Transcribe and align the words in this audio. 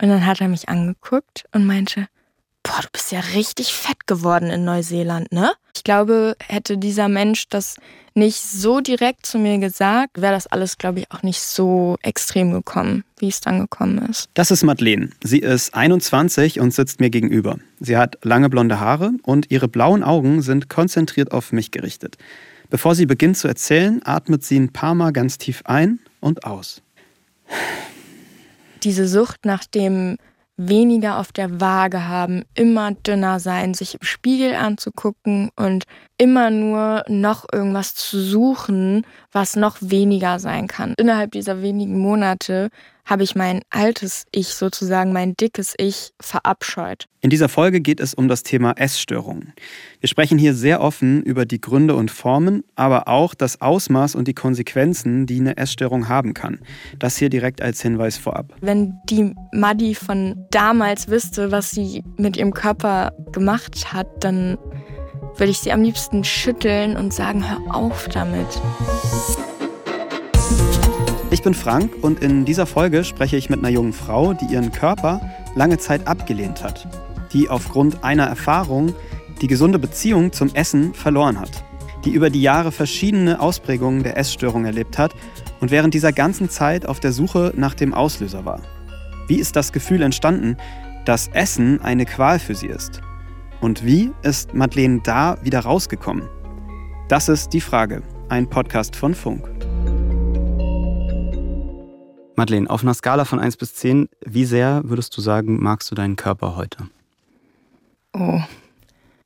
Und 0.00 0.08
dann 0.08 0.24
hat 0.26 0.40
er 0.40 0.48
mich 0.48 0.68
angeguckt 0.68 1.44
und 1.52 1.66
meinte, 1.66 2.08
boah, 2.62 2.80
du 2.82 2.88
bist 2.92 3.12
ja 3.12 3.20
richtig 3.34 3.72
fett 3.72 4.06
geworden 4.06 4.50
in 4.50 4.64
Neuseeland, 4.64 5.32
ne? 5.32 5.52
Ich 5.74 5.84
glaube, 5.84 6.36
hätte 6.46 6.78
dieser 6.78 7.08
Mensch 7.08 7.48
das 7.48 7.76
nicht 8.14 8.40
so 8.40 8.80
direkt 8.80 9.24
zu 9.24 9.38
mir 9.38 9.58
gesagt, 9.58 10.20
wäre 10.20 10.32
das 10.32 10.46
alles, 10.46 10.78
glaube 10.78 11.00
ich, 11.00 11.10
auch 11.10 11.22
nicht 11.22 11.40
so 11.40 11.96
extrem 12.02 12.50
gekommen, 12.52 13.04
wie 13.18 13.28
es 13.28 13.40
dann 13.40 13.60
gekommen 13.60 13.98
ist. 14.10 14.28
Das 14.34 14.50
ist 14.50 14.62
Madeleine. 14.62 15.10
Sie 15.22 15.38
ist 15.38 15.74
21 15.74 16.60
und 16.60 16.74
sitzt 16.74 17.00
mir 17.00 17.10
gegenüber. 17.10 17.58
Sie 17.78 17.96
hat 17.96 18.18
lange 18.22 18.50
blonde 18.50 18.80
Haare 18.80 19.12
und 19.22 19.50
ihre 19.50 19.68
blauen 19.68 20.02
Augen 20.02 20.42
sind 20.42 20.68
konzentriert 20.68 21.32
auf 21.32 21.52
mich 21.52 21.70
gerichtet. 21.70 22.18
Bevor 22.68 22.94
sie 22.94 23.06
beginnt 23.06 23.36
zu 23.36 23.48
erzählen, 23.48 24.00
atmet 24.04 24.44
sie 24.44 24.58
ein 24.58 24.72
paar 24.72 24.94
Mal 24.94 25.12
ganz 25.12 25.38
tief 25.38 25.62
ein 25.64 25.98
und 26.20 26.44
aus. 26.44 26.82
Diese 28.82 29.06
Sucht 29.06 29.44
nach 29.44 29.64
dem 29.64 30.16
weniger 30.68 31.18
auf 31.18 31.32
der 31.32 31.60
Waage 31.60 32.06
haben, 32.06 32.44
immer 32.54 32.92
dünner 32.92 33.40
sein, 33.40 33.72
sich 33.72 33.94
im 33.94 34.02
Spiegel 34.02 34.54
anzugucken 34.54 35.50
und 35.56 35.84
immer 36.18 36.50
nur 36.50 37.04
noch 37.08 37.46
irgendwas 37.50 37.94
zu 37.94 38.20
suchen, 38.20 39.06
was 39.32 39.56
noch 39.56 39.78
weniger 39.80 40.38
sein 40.38 40.66
kann. 40.66 40.94
Innerhalb 40.98 41.32
dieser 41.32 41.62
wenigen 41.62 41.98
Monate 41.98 42.68
habe 43.10 43.24
ich 43.24 43.34
mein 43.34 43.62
altes 43.70 44.24
Ich 44.30 44.54
sozusagen, 44.54 45.12
mein 45.12 45.34
dickes 45.34 45.74
Ich 45.76 46.12
verabscheut. 46.20 47.06
In 47.20 47.28
dieser 47.28 47.48
Folge 47.48 47.80
geht 47.80 47.98
es 47.98 48.14
um 48.14 48.28
das 48.28 48.44
Thema 48.44 48.72
Essstörungen. 48.76 49.52
Wir 49.98 50.08
sprechen 50.08 50.38
hier 50.38 50.54
sehr 50.54 50.80
offen 50.80 51.22
über 51.24 51.44
die 51.44 51.60
Gründe 51.60 51.96
und 51.96 52.12
Formen, 52.12 52.62
aber 52.76 53.08
auch 53.08 53.34
das 53.34 53.60
Ausmaß 53.60 54.14
und 54.14 54.28
die 54.28 54.34
Konsequenzen, 54.34 55.26
die 55.26 55.40
eine 55.40 55.56
Essstörung 55.56 56.08
haben 56.08 56.34
kann. 56.34 56.60
Das 57.00 57.16
hier 57.16 57.28
direkt 57.28 57.60
als 57.60 57.82
Hinweis 57.82 58.16
vorab. 58.16 58.54
Wenn 58.60 58.94
die 59.10 59.34
Maddi 59.52 59.96
von 59.96 60.46
damals 60.52 61.08
wüsste, 61.08 61.50
was 61.50 61.72
sie 61.72 62.04
mit 62.16 62.36
ihrem 62.36 62.54
Körper 62.54 63.12
gemacht 63.32 63.92
hat, 63.92 64.06
dann 64.24 64.56
würde 65.36 65.50
ich 65.50 65.58
sie 65.58 65.72
am 65.72 65.82
liebsten 65.82 66.22
schütteln 66.22 66.96
und 66.96 67.12
sagen, 67.12 67.48
hör 67.48 67.74
auf 67.74 68.08
damit. 68.08 68.60
Ich 71.40 71.44
bin 71.44 71.54
Frank 71.54 71.92
und 72.02 72.22
in 72.22 72.44
dieser 72.44 72.66
Folge 72.66 73.02
spreche 73.02 73.38
ich 73.38 73.48
mit 73.48 73.60
einer 73.60 73.70
jungen 73.70 73.94
Frau, 73.94 74.34
die 74.34 74.44
ihren 74.52 74.72
Körper 74.72 75.22
lange 75.54 75.78
Zeit 75.78 76.06
abgelehnt 76.06 76.62
hat, 76.62 76.86
die 77.32 77.48
aufgrund 77.48 78.04
einer 78.04 78.26
Erfahrung 78.26 78.94
die 79.40 79.46
gesunde 79.46 79.78
Beziehung 79.78 80.34
zum 80.34 80.54
Essen 80.54 80.92
verloren 80.92 81.40
hat, 81.40 81.64
die 82.04 82.10
über 82.10 82.28
die 82.28 82.42
Jahre 82.42 82.72
verschiedene 82.72 83.40
Ausprägungen 83.40 84.02
der 84.02 84.18
Essstörung 84.18 84.66
erlebt 84.66 84.98
hat 84.98 85.14
und 85.60 85.70
während 85.70 85.94
dieser 85.94 86.12
ganzen 86.12 86.50
Zeit 86.50 86.84
auf 86.84 87.00
der 87.00 87.12
Suche 87.12 87.54
nach 87.56 87.72
dem 87.72 87.94
Auslöser 87.94 88.44
war. 88.44 88.60
Wie 89.26 89.36
ist 89.36 89.56
das 89.56 89.72
Gefühl 89.72 90.02
entstanden, 90.02 90.58
dass 91.06 91.28
Essen 91.28 91.80
eine 91.80 92.04
Qual 92.04 92.38
für 92.38 92.54
sie 92.54 92.66
ist? 92.66 93.00
Und 93.62 93.82
wie 93.82 94.10
ist 94.20 94.52
Madeleine 94.52 95.00
da 95.02 95.38
wieder 95.42 95.60
rausgekommen? 95.60 96.28
Das 97.08 97.30
ist 97.30 97.54
die 97.54 97.62
Frage, 97.62 98.02
ein 98.28 98.46
Podcast 98.46 98.94
von 98.94 99.14
Funk. 99.14 99.59
Madeleine, 102.40 102.70
auf 102.70 102.82
einer 102.82 102.94
Skala 102.94 103.26
von 103.26 103.38
1 103.38 103.58
bis 103.58 103.74
10, 103.74 104.08
wie 104.24 104.46
sehr 104.46 104.80
würdest 104.84 105.14
du 105.14 105.20
sagen, 105.20 105.62
magst 105.62 105.90
du 105.90 105.94
deinen 105.94 106.16
Körper 106.16 106.56
heute? 106.56 106.88
Oh, 108.14 108.40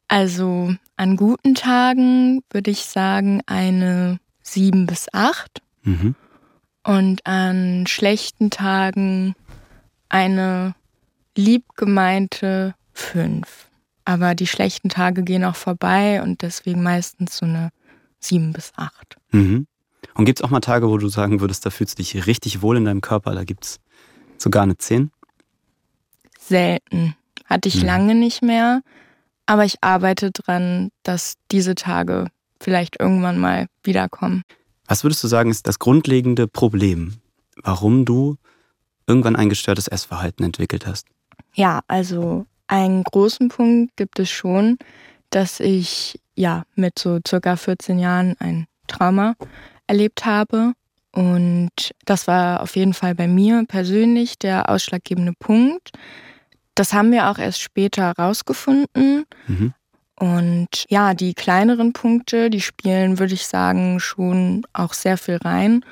also 0.09 0.75
an 0.97 1.17
guten 1.17 1.55
Tagen 1.55 2.43
würde 2.51 2.73
ich 2.73 2.87
sagen 2.87 3.41
eine 3.47 4.19
7 4.43 4.87
bis 4.87 5.07
8. 5.13 5.63
Mhm. 5.85 6.17
Und 6.83 7.25
an 7.25 7.87
schlechten 7.87 8.51
Tagen 8.51 9.37
eine 10.09 10.75
liebgemeinte 11.37 12.75
5. 12.95 13.69
Aber 14.05 14.35
die 14.35 14.49
schlechten 14.49 14.89
Tage 14.89 15.23
gehen 15.23 15.45
auch 15.45 15.55
vorbei 15.55 16.21
und 16.21 16.43
deswegen 16.43 16.83
meistens 16.83 17.37
so 17.37 17.47
eine 17.47 17.71
7 18.19 18.53
bis 18.53 18.73
8. 18.75 19.17
Mhm. 19.31 19.69
Und 20.15 20.25
gibt 20.25 20.39
es 20.41 20.45
auch 20.45 20.51
mal 20.51 20.61
Tage, 20.61 20.89
wo 20.89 20.97
du 20.97 21.09
sagen 21.09 21.41
würdest, 21.41 21.67
da 21.67 21.71
fühlst 21.71 21.99
du 21.99 22.03
dich 22.03 22.27
richtig 22.27 22.63
wohl 22.63 22.77
in 22.77 22.85
deinem 22.85 23.01
Körper, 23.01 23.35
da 23.35 23.45
gibt 23.45 23.65
es 23.65 23.81
sogar 24.39 24.63
eine 24.63 24.79
10? 24.79 25.11
Selten. 26.39 27.17
Hatte 27.47 27.69
ich 27.69 27.81
mhm. 27.81 27.87
lange 27.87 28.15
nicht 28.15 28.43
mehr. 28.43 28.83
Aber 29.47 29.65
ich 29.65 29.83
arbeite 29.83 30.31
dran, 30.31 30.91
dass 31.03 31.35
diese 31.51 31.75
Tage 31.75 32.29
vielleicht 32.61 32.99
irgendwann 33.01 33.39
mal 33.39 33.67
wiederkommen. 33.83 34.43
Was 34.87 35.05
würdest 35.05 35.23
du 35.25 35.29
sagen, 35.29 35.51
ist 35.51 35.67
das 35.67 35.79
grundlegende 35.79 36.47
Problem, 36.47 37.15
warum 37.63 38.05
du 38.05 38.37
irgendwann 39.07 39.37
ein 39.37 39.49
gestörtes 39.49 39.89
Essverhalten 39.89 40.45
entwickelt 40.45 40.87
hast? 40.87 41.07
Ja, 41.55 41.81
also 41.89 42.47
einen 42.67 43.05
großen 43.05 43.49
Punkt 43.49 43.97
gibt 43.97 44.19
es 44.19 44.31
schon, 44.31 44.79
dass 45.31 45.61
ich 45.61 46.21
ja 46.35 46.65
mit 46.75 46.99
so 46.99 47.19
circa 47.27 47.57
14 47.57 47.99
Jahren 47.99 48.37
ein 48.39 48.67
Trauma 48.87 49.37
erlebt 49.87 50.25
habe. 50.25 50.73
Und 51.13 51.71
das 52.05 52.27
war 52.27 52.61
auf 52.61 52.75
jeden 52.77 52.95
Fall 52.95 53.15
bei 53.15 53.29
mir 53.29 53.65
persönlich 53.69 54.39
der 54.39 54.69
ausschlaggebende 54.69 55.33
Punkt. 55.39 55.91
Das 56.75 56.93
haben 56.93 57.13
wir 57.13 57.31
auch 57.31 57.39
erst 57.39 57.61
später 57.61 58.13
herausgefunden. 58.17 59.25
Mhm. 59.47 59.75
Und 60.19 60.85
ja, 60.89 61.15
die 61.15 61.35
kleineren 61.35 61.93
Punkte, 61.93 62.51
die 62.51 62.61
spielen, 62.61 63.19
würde 63.19 63.35
ich 63.35 63.47
sagen, 63.47 64.01
schon 64.01 64.65
auch 64.73 64.93
sehr 64.93 65.17
viel 65.17 65.37
rein. 65.37 65.85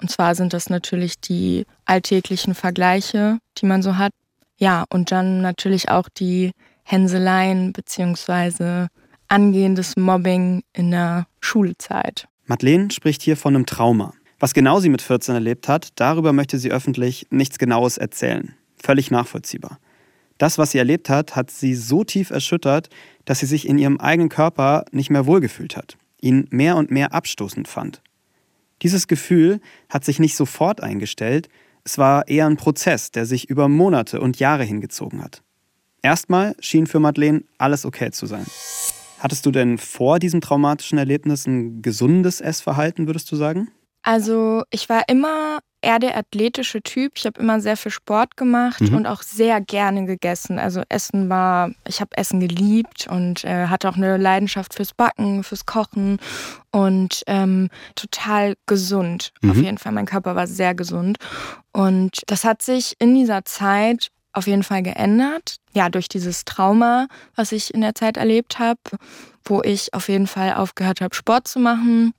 Und 0.00 0.10
zwar 0.10 0.34
sind 0.34 0.52
das 0.52 0.70
natürlich 0.70 1.20
die 1.20 1.66
alltäglichen 1.84 2.54
Vergleiche, 2.54 3.38
die 3.58 3.66
man 3.66 3.82
so 3.82 3.98
hat. 3.98 4.12
Ja, 4.56 4.84
und 4.90 5.12
dann 5.12 5.40
natürlich 5.40 5.90
auch 5.90 6.08
die 6.08 6.52
Hänseleien 6.84 7.72
beziehungsweise 7.72 8.88
angehendes 9.28 9.96
Mobbing 9.96 10.62
in 10.72 10.90
der 10.90 11.26
Schulzeit. 11.40 12.26
Madeleine 12.50 12.90
spricht 12.90 13.22
hier 13.22 13.36
von 13.36 13.54
einem 13.54 13.64
Trauma. 13.64 14.12
Was 14.40 14.54
genau 14.54 14.80
sie 14.80 14.88
mit 14.88 15.02
14 15.02 15.36
erlebt 15.36 15.68
hat, 15.68 15.90
darüber 15.94 16.32
möchte 16.32 16.58
sie 16.58 16.72
öffentlich 16.72 17.28
nichts 17.30 17.60
Genaues 17.60 17.96
erzählen. 17.96 18.56
Völlig 18.76 19.12
nachvollziehbar. 19.12 19.78
Das, 20.36 20.58
was 20.58 20.72
sie 20.72 20.78
erlebt 20.78 21.08
hat, 21.08 21.36
hat 21.36 21.52
sie 21.52 21.76
so 21.76 22.02
tief 22.02 22.30
erschüttert, 22.30 22.88
dass 23.24 23.38
sie 23.38 23.46
sich 23.46 23.68
in 23.68 23.78
ihrem 23.78 24.00
eigenen 24.00 24.30
Körper 24.30 24.84
nicht 24.90 25.10
mehr 25.10 25.26
wohlgefühlt 25.26 25.76
hat, 25.76 25.96
ihn 26.20 26.48
mehr 26.50 26.74
und 26.74 26.90
mehr 26.90 27.14
abstoßend 27.14 27.68
fand. 27.68 28.02
Dieses 28.82 29.06
Gefühl 29.06 29.60
hat 29.88 30.04
sich 30.04 30.18
nicht 30.18 30.34
sofort 30.34 30.82
eingestellt, 30.82 31.48
es 31.84 31.98
war 31.98 32.26
eher 32.26 32.46
ein 32.46 32.56
Prozess, 32.56 33.12
der 33.12 33.26
sich 33.26 33.48
über 33.48 33.68
Monate 33.68 34.20
und 34.20 34.40
Jahre 34.40 34.64
hingezogen 34.64 35.22
hat. 35.22 35.44
Erstmal 36.02 36.56
schien 36.58 36.88
für 36.88 36.98
Madeleine 36.98 37.44
alles 37.58 37.86
okay 37.86 38.10
zu 38.10 38.26
sein. 38.26 38.46
Hattest 39.20 39.44
du 39.44 39.50
denn 39.50 39.76
vor 39.76 40.18
diesem 40.18 40.40
traumatischen 40.40 40.96
Erlebnis 40.96 41.46
ein 41.46 41.82
gesundes 41.82 42.40
Essverhalten, 42.40 43.06
würdest 43.06 43.30
du 43.30 43.36
sagen? 43.36 43.70
Also 44.02 44.62
ich 44.70 44.88
war 44.88 45.02
immer 45.08 45.58
eher 45.82 45.98
der 45.98 46.16
athletische 46.16 46.82
Typ. 46.82 47.12
Ich 47.16 47.26
habe 47.26 47.40
immer 47.40 47.60
sehr 47.60 47.76
viel 47.76 47.92
Sport 47.92 48.36
gemacht 48.36 48.80
mhm. 48.80 48.96
und 48.96 49.06
auch 49.06 49.22
sehr 49.22 49.60
gerne 49.60 50.06
gegessen. 50.06 50.58
Also 50.58 50.82
Essen 50.88 51.28
war, 51.28 51.70
ich 51.86 52.00
habe 52.00 52.16
Essen 52.16 52.40
geliebt 52.40 53.08
und 53.10 53.44
äh, 53.44 53.66
hatte 53.66 53.88
auch 53.90 53.96
eine 53.96 54.16
Leidenschaft 54.16 54.74
fürs 54.74 54.94
Backen, 54.94 55.42
fürs 55.42 55.66
Kochen 55.66 56.18
und 56.70 57.22
ähm, 57.26 57.68
total 57.94 58.54
gesund. 58.66 59.32
Mhm. 59.42 59.50
Auf 59.50 59.56
jeden 59.56 59.78
Fall, 59.78 59.92
mein 59.92 60.06
Körper 60.06 60.34
war 60.34 60.46
sehr 60.46 60.74
gesund. 60.74 61.18
Und 61.72 62.22
das 62.26 62.44
hat 62.44 62.62
sich 62.62 62.94
in 62.98 63.14
dieser 63.14 63.44
Zeit 63.44 64.10
auf 64.32 64.46
jeden 64.46 64.62
Fall 64.62 64.82
geändert. 64.82 65.56
Ja, 65.72 65.88
durch 65.88 66.08
dieses 66.08 66.44
Trauma, 66.44 67.08
was 67.34 67.52
ich 67.52 67.72
in 67.74 67.80
der 67.80 67.94
Zeit 67.94 68.16
erlebt 68.16 68.58
habe, 68.58 68.80
wo 69.44 69.62
ich 69.62 69.92
auf 69.94 70.08
jeden 70.08 70.26
Fall 70.26 70.54
aufgehört 70.54 71.00
habe, 71.00 71.14
Sport 71.14 71.48
zu 71.48 71.58
machen, 71.58 72.12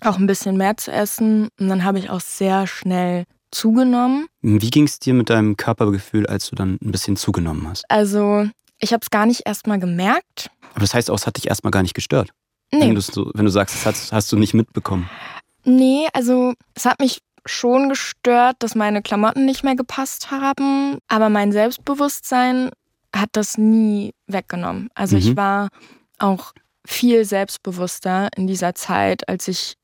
auch 0.00 0.18
ein 0.18 0.26
bisschen 0.26 0.56
mehr 0.56 0.76
zu 0.76 0.90
essen. 0.90 1.48
Und 1.58 1.68
dann 1.68 1.84
habe 1.84 1.98
ich 1.98 2.10
auch 2.10 2.20
sehr 2.20 2.66
schnell 2.66 3.24
zugenommen. 3.50 4.26
Wie 4.40 4.70
ging 4.70 4.84
es 4.84 4.98
dir 4.98 5.14
mit 5.14 5.30
deinem 5.30 5.56
Körpergefühl, 5.56 6.26
als 6.26 6.48
du 6.48 6.56
dann 6.56 6.78
ein 6.82 6.90
bisschen 6.90 7.16
zugenommen 7.16 7.68
hast? 7.68 7.84
Also, 7.88 8.48
ich 8.78 8.92
habe 8.92 9.02
es 9.02 9.10
gar 9.10 9.26
nicht 9.26 9.42
erstmal 9.46 9.78
gemerkt. 9.78 10.50
Aber 10.70 10.80
das 10.80 10.94
heißt 10.94 11.10
auch, 11.10 11.16
es 11.16 11.26
hat 11.26 11.36
dich 11.36 11.48
erstmal 11.48 11.70
gar 11.70 11.82
nicht 11.82 11.94
gestört? 11.94 12.30
Nee. 12.72 12.80
Wenn, 12.80 12.96
wenn 12.96 13.44
du 13.44 13.50
sagst, 13.50 13.76
das 13.76 13.86
hast, 13.86 14.12
hast 14.12 14.32
du 14.32 14.36
nicht 14.36 14.54
mitbekommen. 14.54 15.08
Nee, 15.64 16.08
also 16.12 16.54
es 16.74 16.86
hat 16.86 16.98
mich 16.98 17.18
schon 17.46 17.88
gestört, 17.88 18.56
dass 18.60 18.74
meine 18.74 19.02
Klamotten 19.02 19.44
nicht 19.44 19.64
mehr 19.64 19.76
gepasst 19.76 20.30
haben, 20.30 20.98
aber 21.08 21.28
mein 21.28 21.52
Selbstbewusstsein 21.52 22.70
hat 23.14 23.30
das 23.32 23.58
nie 23.58 24.12
weggenommen. 24.26 24.88
Also 24.94 25.16
mhm. 25.16 25.22
ich 25.22 25.36
war 25.36 25.68
auch 26.18 26.52
viel 26.86 27.24
selbstbewusster 27.24 28.28
in 28.36 28.46
dieser 28.46 28.74
Zeit, 28.74 29.28
als 29.28 29.48
ich 29.48 29.74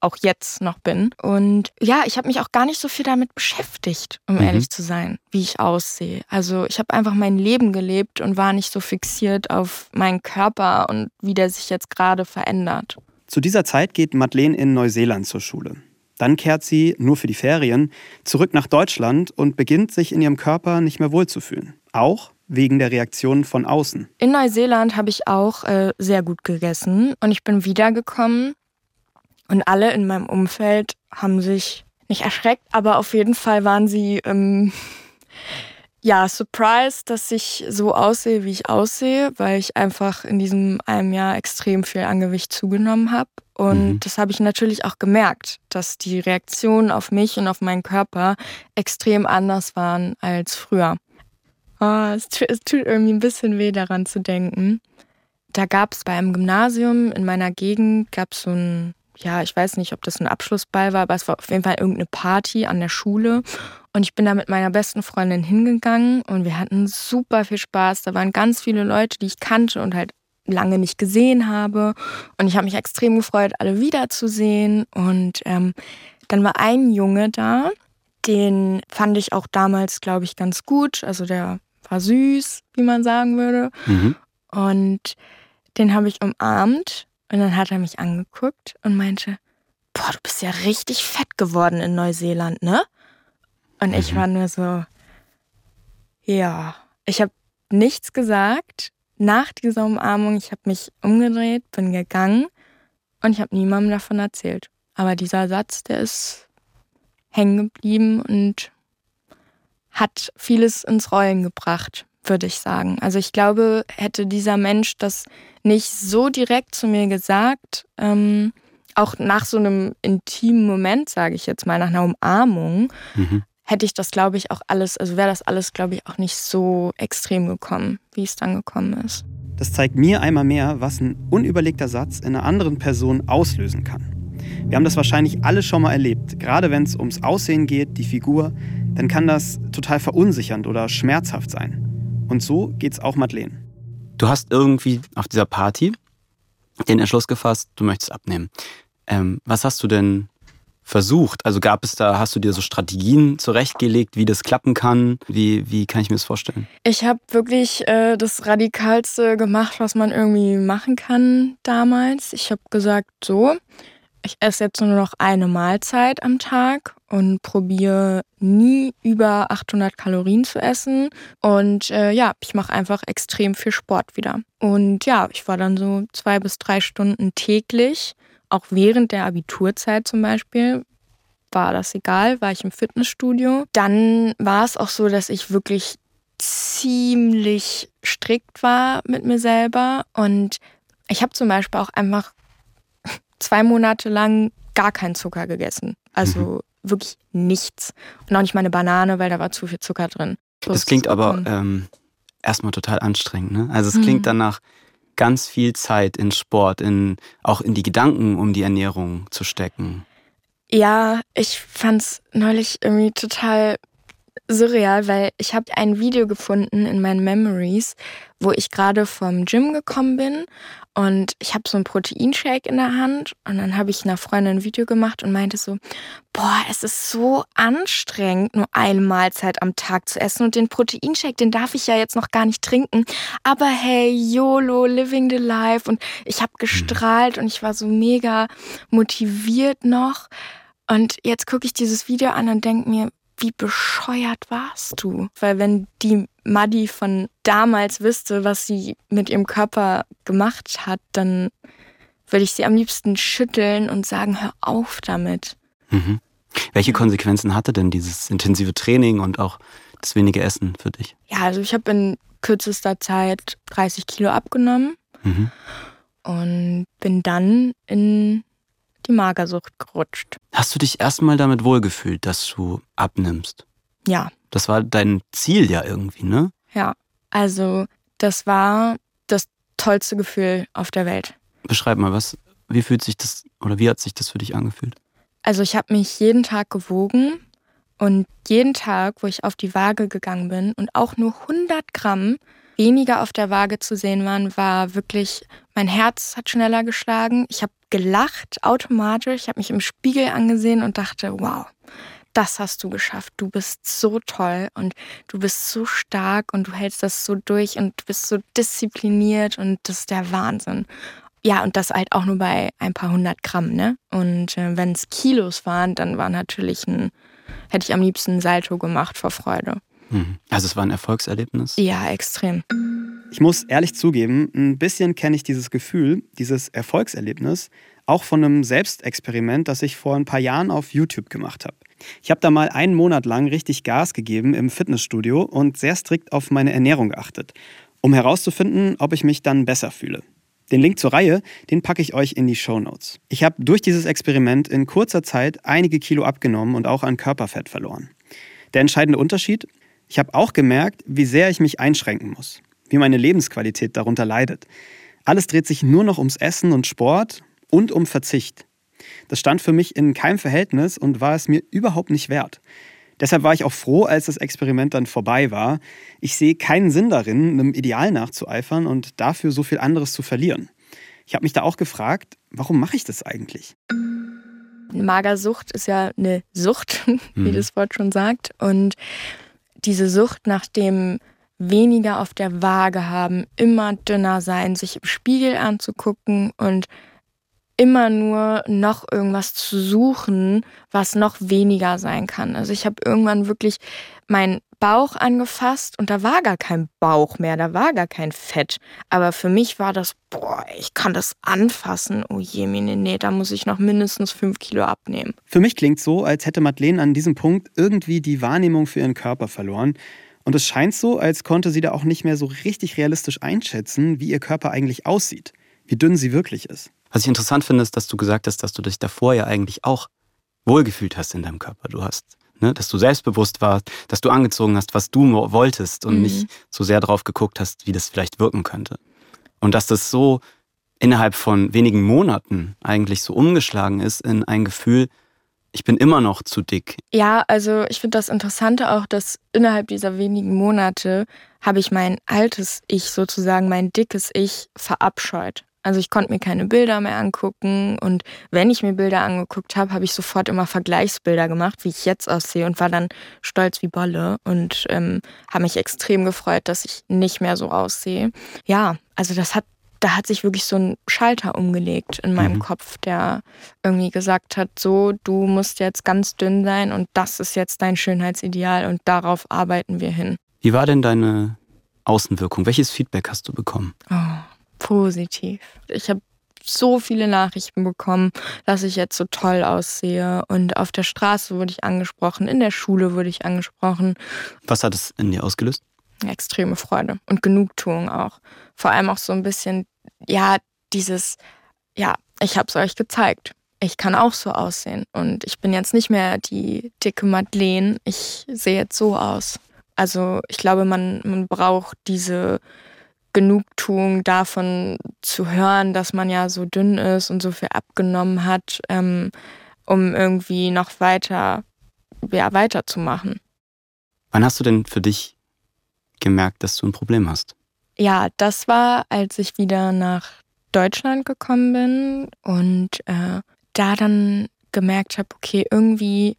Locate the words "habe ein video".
215.54-216.26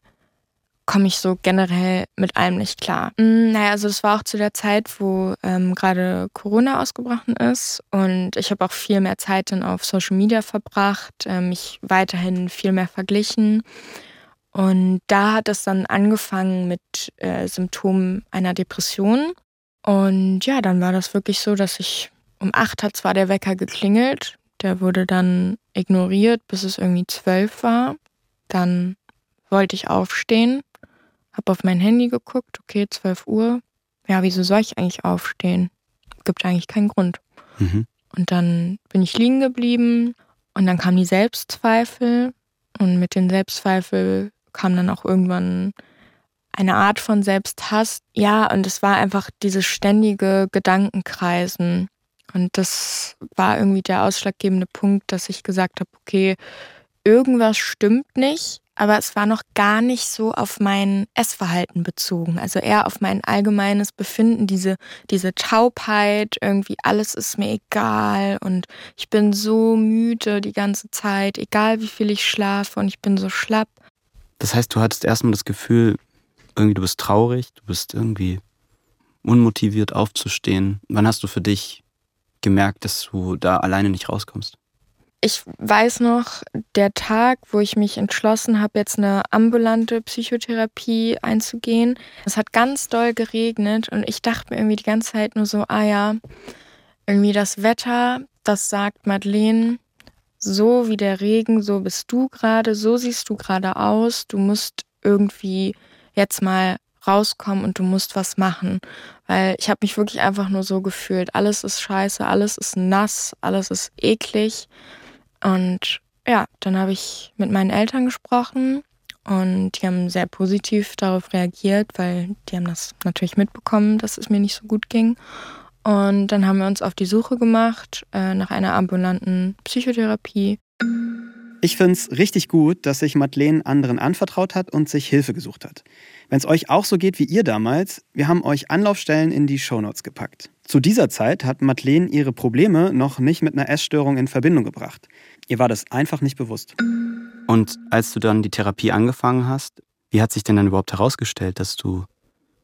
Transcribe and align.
komme 0.85 1.07
ich 1.07 1.17
so 1.17 1.37
generell 1.41 2.05
mit 2.17 2.35
allem 2.35 2.57
nicht 2.57 2.81
klar. 2.81 3.11
Mm, 3.17 3.51
naja, 3.51 3.71
also 3.71 3.87
das 3.87 4.03
war 4.03 4.17
auch 4.17 4.23
zu 4.23 4.37
der 4.37 4.53
Zeit, 4.53 4.99
wo 4.99 5.35
ähm, 5.43 5.75
gerade 5.75 6.27
Corona 6.33 6.81
ausgebrochen 6.81 7.35
ist 7.35 7.81
und 7.91 8.35
ich 8.35 8.51
habe 8.51 8.65
auch 8.65 8.71
viel 8.71 8.99
mehr 9.01 9.17
Zeit 9.17 9.51
dann 9.51 9.63
auf 9.63 9.85
Social 9.85 10.17
Media 10.17 10.41
verbracht, 10.41 11.25
äh, 11.25 11.41
mich 11.41 11.79
weiterhin 11.81 12.49
viel 12.49 12.71
mehr 12.71 12.87
verglichen. 12.87 13.63
Und 14.51 14.99
da 15.07 15.33
hat 15.33 15.47
es 15.47 15.63
dann 15.63 15.85
angefangen 15.85 16.67
mit 16.67 16.81
äh, 17.17 17.47
Symptomen 17.47 18.25
einer 18.31 18.53
Depression. 18.53 19.31
Und 19.85 20.45
ja, 20.45 20.61
dann 20.61 20.81
war 20.81 20.91
das 20.91 21.13
wirklich 21.13 21.39
so, 21.39 21.55
dass 21.55 21.79
ich 21.79 22.11
um 22.39 22.49
acht 22.53 22.83
hat 22.83 22.97
zwar 22.97 23.13
der 23.13 23.29
Wecker 23.29 23.55
geklingelt, 23.55 24.37
der 24.61 24.81
wurde 24.81 25.05
dann 25.05 25.57
ignoriert, 25.73 26.41
bis 26.47 26.63
es 26.63 26.77
irgendwie 26.77 27.05
zwölf 27.07 27.63
war. 27.63 27.95
Dann 28.47 28.97
wollte 29.49 29.75
ich 29.75 29.89
aufstehen 29.89 30.61
habe 31.33 31.51
auf 31.51 31.63
mein 31.63 31.79
Handy 31.79 32.09
geguckt, 32.09 32.59
okay, 32.61 32.87
12 32.89 33.27
Uhr. 33.27 33.61
Ja, 34.07 34.23
wieso 34.23 34.43
soll 34.43 34.59
ich 34.59 34.77
eigentlich 34.77 35.05
aufstehen? 35.05 35.69
Gibt 36.23 36.45
eigentlich 36.45 36.67
keinen 36.67 36.89
Grund. 36.89 37.19
Mhm. 37.59 37.85
Und 38.15 38.31
dann 38.31 38.77
bin 38.89 39.01
ich 39.01 39.17
liegen 39.17 39.39
geblieben 39.39 40.15
und 40.53 40.65
dann 40.65 40.77
kamen 40.77 40.97
die 40.97 41.05
Selbstzweifel 41.05 42.33
und 42.79 42.99
mit 42.99 43.15
den 43.15 43.29
Selbstzweifel 43.29 44.31
kam 44.53 44.75
dann 44.75 44.89
auch 44.89 45.05
irgendwann 45.05 45.73
eine 46.51 46.75
Art 46.75 46.99
von 46.99 47.23
Selbsthass. 47.23 47.99
Ja, 48.13 48.51
und 48.51 48.67
es 48.67 48.81
war 48.81 48.97
einfach 48.97 49.29
dieses 49.41 49.65
ständige 49.65 50.47
Gedankenkreisen. 50.51 51.87
Und 52.33 52.57
das 52.57 53.15
war 53.35 53.57
irgendwie 53.57 53.81
der 53.81 54.03
ausschlaggebende 54.03 54.67
Punkt, 54.71 55.11
dass 55.11 55.29
ich 55.29 55.43
gesagt 55.43 55.79
habe, 55.79 55.89
okay, 56.01 56.35
irgendwas 57.03 57.57
stimmt 57.57 58.17
nicht 58.17 58.61
aber 58.81 58.97
es 58.97 59.15
war 59.15 59.27
noch 59.27 59.43
gar 59.53 59.83
nicht 59.83 60.07
so 60.07 60.31
auf 60.31 60.59
mein 60.59 61.05
Essverhalten 61.13 61.83
bezogen. 61.83 62.39
Also 62.39 62.57
eher 62.57 62.87
auf 62.87 62.99
mein 62.99 63.23
allgemeines 63.23 63.91
Befinden, 63.91 64.47
diese, 64.47 64.75
diese 65.11 65.35
Taubheit, 65.35 66.37
irgendwie 66.41 66.75
alles 66.81 67.13
ist 67.13 67.37
mir 67.37 67.59
egal 67.59 68.39
und 68.43 68.65
ich 68.97 69.07
bin 69.09 69.33
so 69.33 69.75
müde 69.75 70.41
die 70.41 70.51
ganze 70.51 70.89
Zeit, 70.89 71.37
egal 71.37 71.79
wie 71.81 71.87
viel 71.87 72.09
ich 72.09 72.27
schlafe 72.27 72.79
und 72.79 72.87
ich 72.87 72.99
bin 72.99 73.17
so 73.17 73.29
schlapp. 73.29 73.69
Das 74.39 74.55
heißt, 74.55 74.73
du 74.73 74.79
hattest 74.79 75.05
erstmal 75.05 75.31
das 75.31 75.45
Gefühl, 75.45 75.95
irgendwie 76.57 76.73
du 76.73 76.81
bist 76.81 76.99
traurig, 76.99 77.53
du 77.53 77.63
bist 77.65 77.93
irgendwie 77.93 78.39
unmotiviert 79.21 79.93
aufzustehen. 79.93 80.79
Wann 80.89 81.05
hast 81.05 81.21
du 81.21 81.27
für 81.27 81.41
dich 81.41 81.83
gemerkt, 82.41 82.83
dass 82.83 83.09
du 83.11 83.35
da 83.35 83.57
alleine 83.57 83.91
nicht 83.91 84.09
rauskommst? 84.09 84.57
Ich 85.23 85.43
weiß 85.59 85.99
noch, 85.99 86.41
der 86.75 86.93
Tag, 86.93 87.39
wo 87.51 87.59
ich 87.59 87.75
mich 87.75 87.97
entschlossen 87.97 88.59
habe, 88.59 88.79
jetzt 88.79 88.97
eine 88.97 89.21
ambulante 89.29 90.01
Psychotherapie 90.01 91.19
einzugehen. 91.21 91.97
Es 92.25 92.37
hat 92.37 92.51
ganz 92.51 92.89
doll 92.89 93.13
geregnet 93.13 93.89
und 93.89 94.07
ich 94.09 94.23
dachte 94.23 94.47
mir 94.49 94.59
irgendwie 94.59 94.77
die 94.77 94.83
ganze 94.83 95.11
Zeit 95.11 95.35
nur 95.35 95.45
so, 95.45 95.63
ah 95.67 95.83
ja, 95.83 96.15
irgendwie 97.05 97.33
das 97.33 97.61
Wetter, 97.61 98.21
das 98.43 98.69
sagt 98.69 99.05
Madeleine, 99.05 99.77
so 100.39 100.87
wie 100.87 100.97
der 100.97 101.21
Regen, 101.21 101.61
so 101.61 101.81
bist 101.81 102.11
du 102.11 102.27
gerade, 102.29 102.73
so 102.73 102.97
siehst 102.97 103.29
du 103.29 103.35
gerade 103.35 103.75
aus, 103.75 104.25
du 104.27 104.39
musst 104.39 104.85
irgendwie 105.03 105.75
jetzt 106.13 106.41
mal 106.41 106.77
rauskommen 107.05 107.63
und 107.63 107.77
du 107.77 107.83
musst 107.83 108.15
was 108.15 108.37
machen. 108.37 108.79
Weil 109.27 109.55
ich 109.59 109.69
habe 109.69 109.79
mich 109.83 109.97
wirklich 109.97 110.21
einfach 110.21 110.49
nur 110.49 110.63
so 110.63 110.81
gefühlt. 110.81 111.33
Alles 111.35 111.63
ist 111.63 111.81
scheiße, 111.81 112.25
alles 112.25 112.57
ist 112.57 112.75
nass, 112.75 113.35
alles 113.41 113.69
ist 113.69 113.91
eklig. 113.97 114.67
Und 115.43 116.01
ja, 116.27 116.45
dann 116.59 116.77
habe 116.77 116.91
ich 116.91 117.33
mit 117.37 117.51
meinen 117.51 117.69
Eltern 117.69 118.05
gesprochen 118.05 118.83
und 119.23 119.71
die 119.81 119.87
haben 119.87 120.09
sehr 120.09 120.25
positiv 120.25 120.95
darauf 120.95 121.33
reagiert, 121.33 121.89
weil 121.95 122.35
die 122.49 122.55
haben 122.55 122.65
das 122.65 122.91
natürlich 123.03 123.37
mitbekommen, 123.37 123.97
dass 123.97 124.17
es 124.17 124.29
mir 124.29 124.39
nicht 124.39 124.55
so 124.55 124.67
gut 124.67 124.89
ging. 124.89 125.15
Und 125.83 126.27
dann 126.27 126.45
haben 126.45 126.59
wir 126.59 126.67
uns 126.67 126.81
auf 126.81 126.93
die 126.93 127.05
Suche 127.05 127.37
gemacht 127.37 128.05
äh, 128.13 128.35
nach 128.35 128.51
einer 128.51 128.73
ambulanten 128.73 129.55
Psychotherapie. 129.63 130.59
Ich 131.63 131.77
finde 131.77 131.93
es 131.93 132.11
richtig 132.11 132.47
gut, 132.47 132.85
dass 132.85 132.99
sich 132.99 133.15
Madeleine 133.15 133.65
anderen 133.65 133.99
anvertraut 133.99 134.55
hat 134.55 134.71
und 134.73 134.89
sich 134.89 135.07
Hilfe 135.07 135.33
gesucht 135.33 135.65
hat. 135.65 135.83
Wenn 136.29 136.37
es 136.37 136.47
euch 136.47 136.69
auch 136.69 136.85
so 136.85 136.97
geht 136.97 137.19
wie 137.19 137.25
ihr 137.25 137.43
damals, 137.43 138.03
wir 138.13 138.27
haben 138.27 138.43
euch 138.43 138.71
Anlaufstellen 138.71 139.31
in 139.31 139.45
die 139.45 139.59
Shownotes 139.59 140.01
gepackt. 140.01 140.49
Zu 140.71 140.79
dieser 140.79 141.09
Zeit 141.09 141.43
hat 141.43 141.61
Madeleine 141.61 142.07
ihre 142.07 142.31
Probleme 142.31 142.93
noch 142.93 143.19
nicht 143.19 143.41
mit 143.41 143.57
einer 143.57 143.67
Essstörung 143.67 144.15
in 144.15 144.29
Verbindung 144.29 144.63
gebracht. 144.63 145.09
Ihr 145.49 145.59
war 145.59 145.67
das 145.67 145.83
einfach 145.91 146.21
nicht 146.21 146.37
bewusst. 146.37 146.75
Und 147.45 147.75
als 147.89 148.13
du 148.13 148.21
dann 148.21 148.41
die 148.41 148.51
Therapie 148.51 148.93
angefangen 148.93 149.49
hast, 149.49 149.83
wie 150.11 150.21
hat 150.21 150.31
sich 150.31 150.45
denn 150.45 150.55
dann 150.55 150.67
überhaupt 150.67 150.93
herausgestellt, 150.93 151.59
dass 151.59 151.75
du 151.75 152.05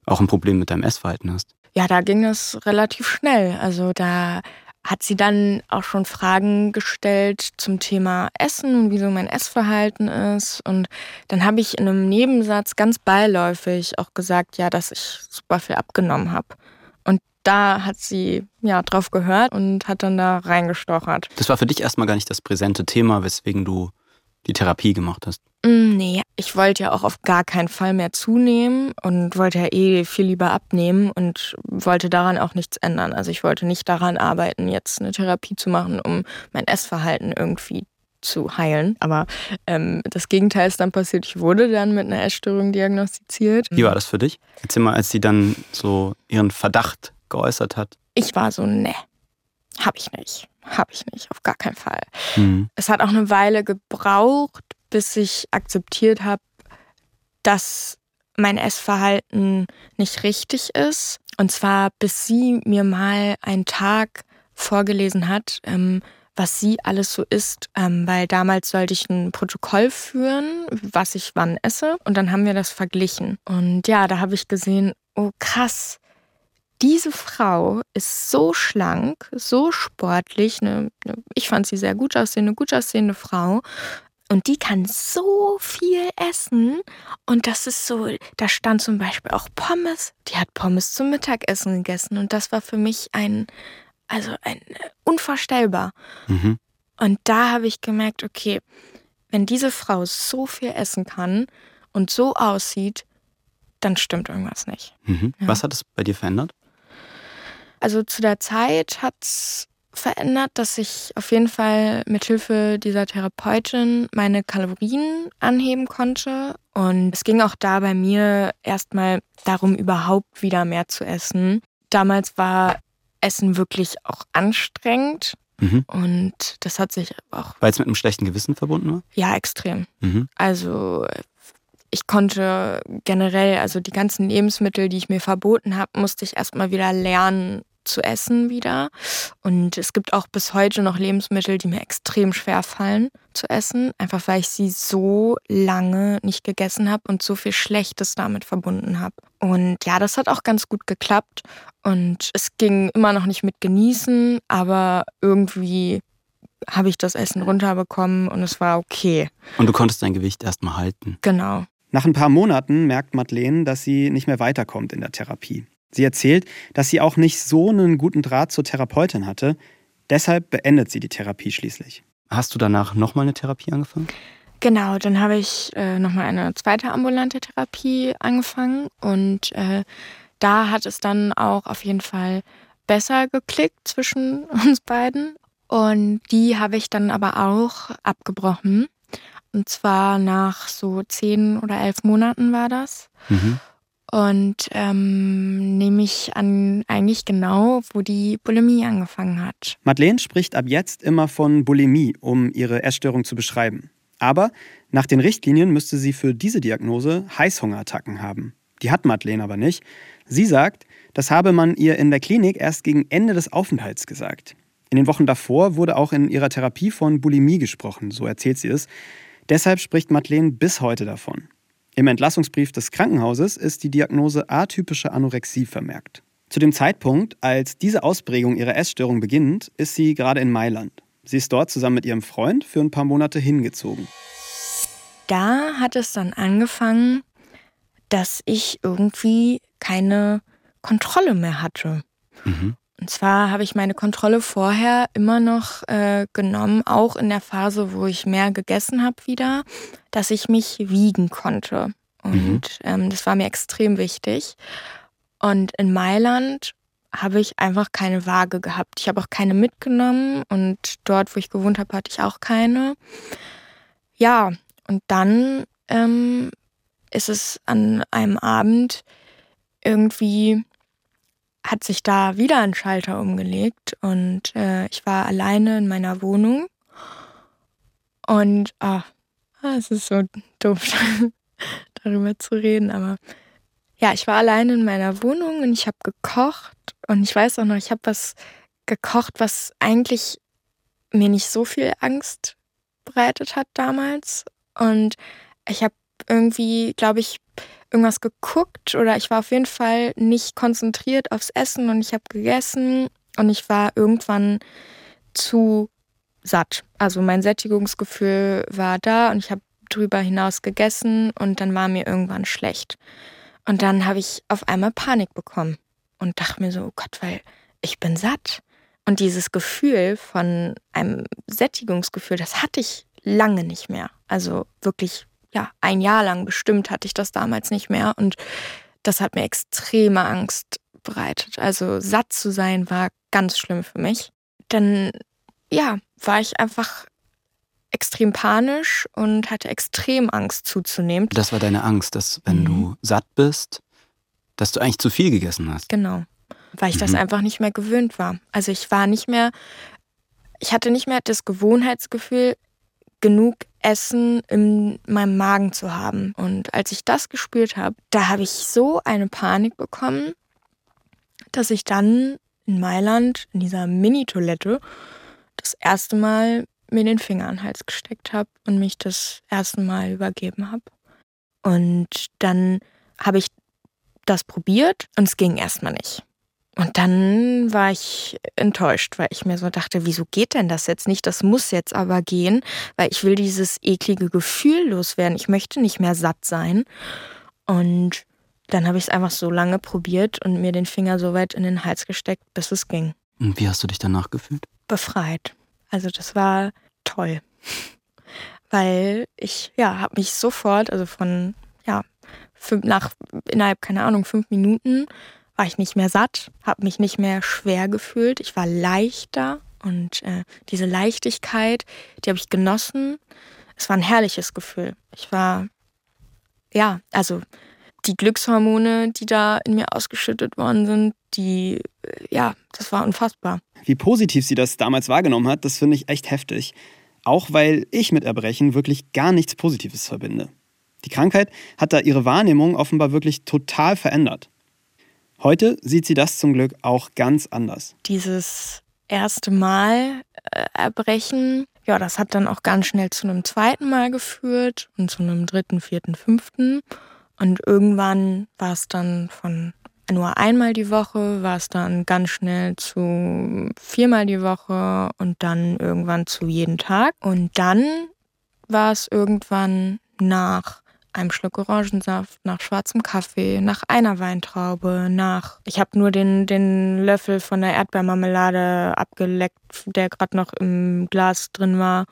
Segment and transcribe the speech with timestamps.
[0.05, 1.49] auch ein Problem mit deinem Essverhalten hast?
[1.73, 3.57] Ja, da ging es relativ schnell.
[3.59, 4.39] Also da
[4.85, 10.61] hat sie dann auch schon Fragen gestellt zum Thema Essen und wieso mein Essverhalten ist.
[10.65, 10.87] Und
[11.27, 15.75] dann habe ich in einem Nebensatz ganz beiläufig auch gesagt, ja, dass ich super viel
[15.75, 16.55] abgenommen habe.
[17.47, 21.29] Da hat sie ja drauf gehört und hat dann da reingestochert.
[21.37, 23.89] Das war für dich erstmal gar nicht das präsente Thema, weswegen du
[24.47, 25.41] die Therapie gemacht hast?
[25.65, 29.67] Mm, nee, ich wollte ja auch auf gar keinen Fall mehr zunehmen und wollte ja
[29.71, 33.13] eh viel lieber abnehmen und wollte daran auch nichts ändern.
[33.13, 37.85] Also ich wollte nicht daran arbeiten, jetzt eine Therapie zu machen, um mein Essverhalten irgendwie
[38.19, 38.97] zu heilen.
[38.99, 39.25] Aber
[39.67, 41.25] ähm, das Gegenteil ist dann passiert.
[41.25, 43.67] Ich wurde dann mit einer Essstörung diagnostiziert.
[43.71, 44.37] Wie war das für dich?
[44.61, 47.95] Erzähl mal, als sie dann so ihren Verdacht geäußert hat.
[48.13, 48.95] Ich war so, ne,
[49.79, 50.47] hab ich nicht.
[50.63, 52.01] Hab ich nicht, auf gar keinen Fall.
[52.35, 52.69] Mhm.
[52.75, 56.41] Es hat auch eine Weile gebraucht, bis ich akzeptiert habe,
[57.43, 57.97] dass
[58.37, 59.67] mein Essverhalten
[59.97, 61.19] nicht richtig ist.
[61.37, 66.01] Und zwar, bis sie mir mal einen Tag vorgelesen hat, ähm,
[66.35, 71.31] was sie alles so isst, ähm, weil damals sollte ich ein Protokoll führen, was ich
[71.33, 71.97] wann esse.
[72.05, 73.37] Und dann haben wir das verglichen.
[73.45, 75.99] Und ja, da habe ich gesehen, oh krass,
[76.81, 80.61] diese Frau ist so schlank, so sportlich.
[80.61, 83.61] Eine, eine, ich fand sie sehr gut aussehende, gut aussehende Frau.
[84.29, 86.81] Und die kann so viel essen.
[87.25, 90.13] Und das ist so, da stand zum Beispiel auch Pommes.
[90.27, 92.17] Die hat Pommes zum Mittagessen gegessen.
[92.17, 93.47] Und das war für mich ein,
[94.07, 94.59] also ein
[95.03, 95.91] unvorstellbar.
[96.27, 96.57] Mhm.
[96.99, 98.59] Und da habe ich gemerkt, okay,
[99.29, 101.47] wenn diese Frau so viel essen kann
[101.93, 103.05] und so aussieht,
[103.79, 104.95] dann stimmt irgendwas nicht.
[105.03, 105.33] Mhm.
[105.39, 105.47] Ja.
[105.47, 106.53] Was hat es bei dir verändert?
[107.79, 113.05] Also zu der Zeit hat es verändert, dass ich auf jeden Fall mit Hilfe dieser
[113.05, 116.55] Therapeutin meine Kalorien anheben konnte.
[116.73, 121.61] Und es ging auch da bei mir erstmal darum, überhaupt wieder mehr zu essen.
[121.89, 122.77] Damals war
[123.21, 125.33] Essen wirklich auch anstrengend.
[125.59, 125.85] Mhm.
[125.87, 127.55] Und das hat sich auch.
[127.59, 129.03] Weil es mit einem schlechten Gewissen verbunden war?
[129.13, 129.87] Ja, extrem.
[130.01, 130.29] Mhm.
[130.35, 131.07] Also
[131.89, 136.69] ich konnte generell, also die ganzen Lebensmittel, die ich mir verboten habe, musste ich erstmal
[136.69, 138.89] wieder lernen, zu essen wieder.
[139.41, 143.91] Und es gibt auch bis heute noch Lebensmittel, die mir extrem schwer fallen zu essen,
[143.97, 148.99] einfach weil ich sie so lange nicht gegessen habe und so viel Schlechtes damit verbunden
[148.99, 149.15] habe.
[149.39, 151.41] Und ja, das hat auch ganz gut geklappt.
[151.83, 156.01] Und es ging immer noch nicht mit genießen, aber irgendwie
[156.69, 159.29] habe ich das Essen runterbekommen und es war okay.
[159.57, 161.17] Und du konntest dein Gewicht erstmal halten.
[161.21, 161.65] Genau.
[161.91, 165.65] Nach ein paar Monaten merkt Madeleine, dass sie nicht mehr weiterkommt in der Therapie.
[165.91, 169.57] Sie erzählt, dass sie auch nicht so einen guten Draht zur Therapeutin hatte.
[170.09, 172.03] Deshalb beendet sie die Therapie schließlich.
[172.29, 174.07] Hast du danach nochmal eine Therapie angefangen?
[174.59, 179.83] Genau, dann habe ich äh, nochmal eine zweite ambulante Therapie angefangen und äh,
[180.39, 182.41] da hat es dann auch auf jeden Fall
[182.87, 185.35] besser geklickt zwischen uns beiden.
[185.67, 188.87] Und die habe ich dann aber auch abgebrochen.
[189.53, 193.09] Und zwar nach so zehn oder elf Monaten war das.
[193.29, 193.59] Mhm.
[194.11, 199.77] Und ähm, nehme ich an eigentlich genau, wo die Bulimie angefangen hat.
[199.83, 203.89] Madeleine spricht ab jetzt immer von Bulimie, um ihre Essstörung zu beschreiben.
[204.19, 204.51] Aber
[204.91, 208.53] nach den Richtlinien müsste sie für diese Diagnose Heißhungerattacken haben.
[208.81, 209.83] Die hat Madeleine aber nicht.
[210.25, 214.55] Sie sagt, das habe man ihr in der Klinik erst gegen Ende des Aufenthalts gesagt.
[214.89, 218.69] In den Wochen davor wurde auch in ihrer Therapie von Bulimie gesprochen, so erzählt sie
[218.69, 218.87] es.
[219.49, 221.49] Deshalb spricht Madeleine bis heute davon.
[221.97, 226.21] Im Entlassungsbrief des Krankenhauses ist die Diagnose atypische Anorexie vermerkt.
[226.47, 230.91] Zu dem Zeitpunkt, als diese Ausprägung ihrer Essstörung beginnt, ist sie gerade in Mailand.
[231.23, 234.07] Sie ist dort zusammen mit ihrem Freund für ein paar Monate hingezogen.
[235.25, 237.23] Da hat es dann angefangen,
[238.09, 240.43] dass ich irgendwie keine
[240.83, 242.03] Kontrolle mehr hatte.
[242.45, 242.75] Mhm.
[242.99, 247.93] Und zwar habe ich meine Kontrolle vorher immer noch äh, genommen, auch in der Phase,
[247.93, 249.63] wo ich mehr gegessen habe wieder,
[250.09, 251.93] dass ich mich wiegen konnte.
[252.23, 252.61] Und mhm.
[252.83, 254.55] ähm, das war mir extrem wichtig.
[255.39, 256.71] Und in Mailand
[257.15, 258.99] habe ich einfach keine Waage gehabt.
[258.99, 262.95] Ich habe auch keine mitgenommen und dort, wo ich gewohnt habe, hatte ich auch keine.
[264.15, 264.51] Ja,
[264.87, 266.51] und dann ähm,
[267.11, 269.01] ist es an einem Abend
[269.83, 270.63] irgendwie
[271.67, 276.67] hat sich da wieder ein Schalter umgelegt und äh, ich war alleine in meiner Wohnung.
[278.25, 279.03] Und ah,
[279.77, 280.23] es ist so
[280.59, 280.81] doof
[282.03, 283.17] darüber zu reden, aber
[283.97, 286.77] ja, ich war alleine in meiner Wohnung und ich habe gekocht.
[287.07, 288.35] Und ich weiß auch noch, ich habe was
[288.85, 290.39] gekocht, was eigentlich
[291.11, 292.55] mir nicht so viel Angst
[293.05, 294.45] bereitet hat damals.
[294.77, 295.15] Und
[295.67, 295.95] ich habe
[296.29, 297.37] irgendwie, glaube ich,
[297.91, 302.23] irgendwas geguckt oder ich war auf jeden Fall nicht konzentriert aufs Essen und ich habe
[302.29, 304.59] gegessen und ich war irgendwann
[305.33, 305.89] zu
[306.43, 306.83] satt.
[306.97, 312.07] Also mein Sättigungsgefühl war da und ich habe drüber hinaus gegessen und dann war mir
[312.07, 312.97] irgendwann schlecht.
[313.65, 315.77] Und dann habe ich auf einmal Panik bekommen
[316.19, 317.41] und dachte mir so, oh Gott, weil
[317.81, 318.61] ich bin satt.
[319.05, 324.09] Und dieses Gefühl von einem Sättigungsgefühl, das hatte ich lange nicht mehr.
[324.27, 328.13] Also wirklich ja, ein Jahr lang bestimmt hatte ich das damals nicht mehr.
[328.17, 328.35] Und
[329.01, 331.57] das hat mir extreme Angst bereitet.
[331.57, 334.31] Also satt zu sein war ganz schlimm für mich.
[334.69, 335.11] Dann,
[335.71, 337.07] ja, war ich einfach
[337.89, 341.27] extrem panisch und hatte extrem Angst zuzunehmen.
[341.29, 342.65] Das war deine Angst, dass wenn mhm.
[342.65, 343.81] du satt bist,
[344.57, 345.89] dass du eigentlich zu viel gegessen hast.
[345.89, 346.23] Genau,
[346.73, 346.99] weil ich mhm.
[346.99, 348.39] das einfach nicht mehr gewöhnt war.
[348.51, 349.49] Also ich war nicht mehr,
[350.59, 352.57] ich hatte nicht mehr das Gewohnheitsgefühl,
[353.21, 356.33] genug Essen in meinem Magen zu haben.
[356.35, 360.33] Und als ich das gespürt habe, da habe ich so eine Panik bekommen,
[361.51, 364.79] dass ich dann in Mailand in dieser Mini-Toilette
[365.55, 369.81] das erste Mal mir den Finger an den Hals gesteckt habe und mich das erste
[369.81, 370.83] Mal übergeben habe.
[371.63, 372.79] Und dann
[373.19, 373.47] habe ich
[374.25, 376.23] das probiert und es ging erstmal nicht.
[376.77, 381.07] Und dann war ich enttäuscht, weil ich mir so dachte, wieso geht denn das jetzt
[381.07, 381.25] nicht?
[381.25, 382.61] Das muss jetzt aber gehen,
[382.95, 385.35] weil ich will dieses eklige Gefühl loswerden.
[385.35, 386.83] Ich möchte nicht mehr satt sein.
[387.65, 388.25] Und
[388.67, 391.63] dann habe ich es einfach so lange probiert und mir den Finger so weit in
[391.63, 393.13] den Hals gesteckt, bis es ging.
[393.39, 394.65] Und wie hast du dich danach gefühlt?
[394.87, 395.55] Befreit.
[395.89, 396.71] Also das war
[397.03, 397.41] toll.
[398.69, 402.03] Weil ich, ja, habe mich sofort, also von, ja,
[402.83, 403.11] nach
[403.49, 405.07] innerhalb, keine Ahnung, fünf Minuten
[405.57, 408.39] war ich nicht mehr satt, habe mich nicht mehr schwer gefühlt.
[408.39, 411.83] Ich war leichter und äh, diese Leichtigkeit,
[412.23, 413.17] die habe ich genossen.
[413.75, 414.93] Es war ein herrliches Gefühl.
[415.15, 415.67] Ich war,
[416.73, 417.41] ja, also
[418.05, 423.59] die Glückshormone, die da in mir ausgeschüttet worden sind, die, äh, ja, das war unfassbar.
[423.83, 426.73] Wie positiv sie das damals wahrgenommen hat, das finde ich echt heftig.
[427.23, 430.49] Auch weil ich mit Erbrechen wirklich gar nichts Positives verbinde.
[431.03, 434.49] Die Krankheit hat da ihre Wahrnehmung offenbar wirklich total verändert.
[435.43, 437.95] Heute sieht sie das zum Glück auch ganz anders.
[438.05, 440.21] Dieses erste Mal
[440.51, 445.11] äh, erbrechen, ja, das hat dann auch ganz schnell zu einem zweiten Mal geführt und
[445.11, 446.81] zu einem dritten, vierten, fünften.
[447.39, 449.73] Und irgendwann war es dann von
[450.11, 455.77] nur einmal die Woche, war es dann ganz schnell zu viermal die Woche und dann
[455.77, 457.13] irgendwann zu jeden Tag.
[457.19, 457.85] Und dann
[458.67, 460.81] war es irgendwann nach
[461.17, 465.59] einem Schluck Orangensaft, nach schwarzem Kaffee, nach einer Weintraube, nach.
[465.65, 471.51] Ich habe nur den, den Löffel von der Erdbeermarmelade abgeleckt, der gerade noch im Glas
[471.51, 472.05] drin war.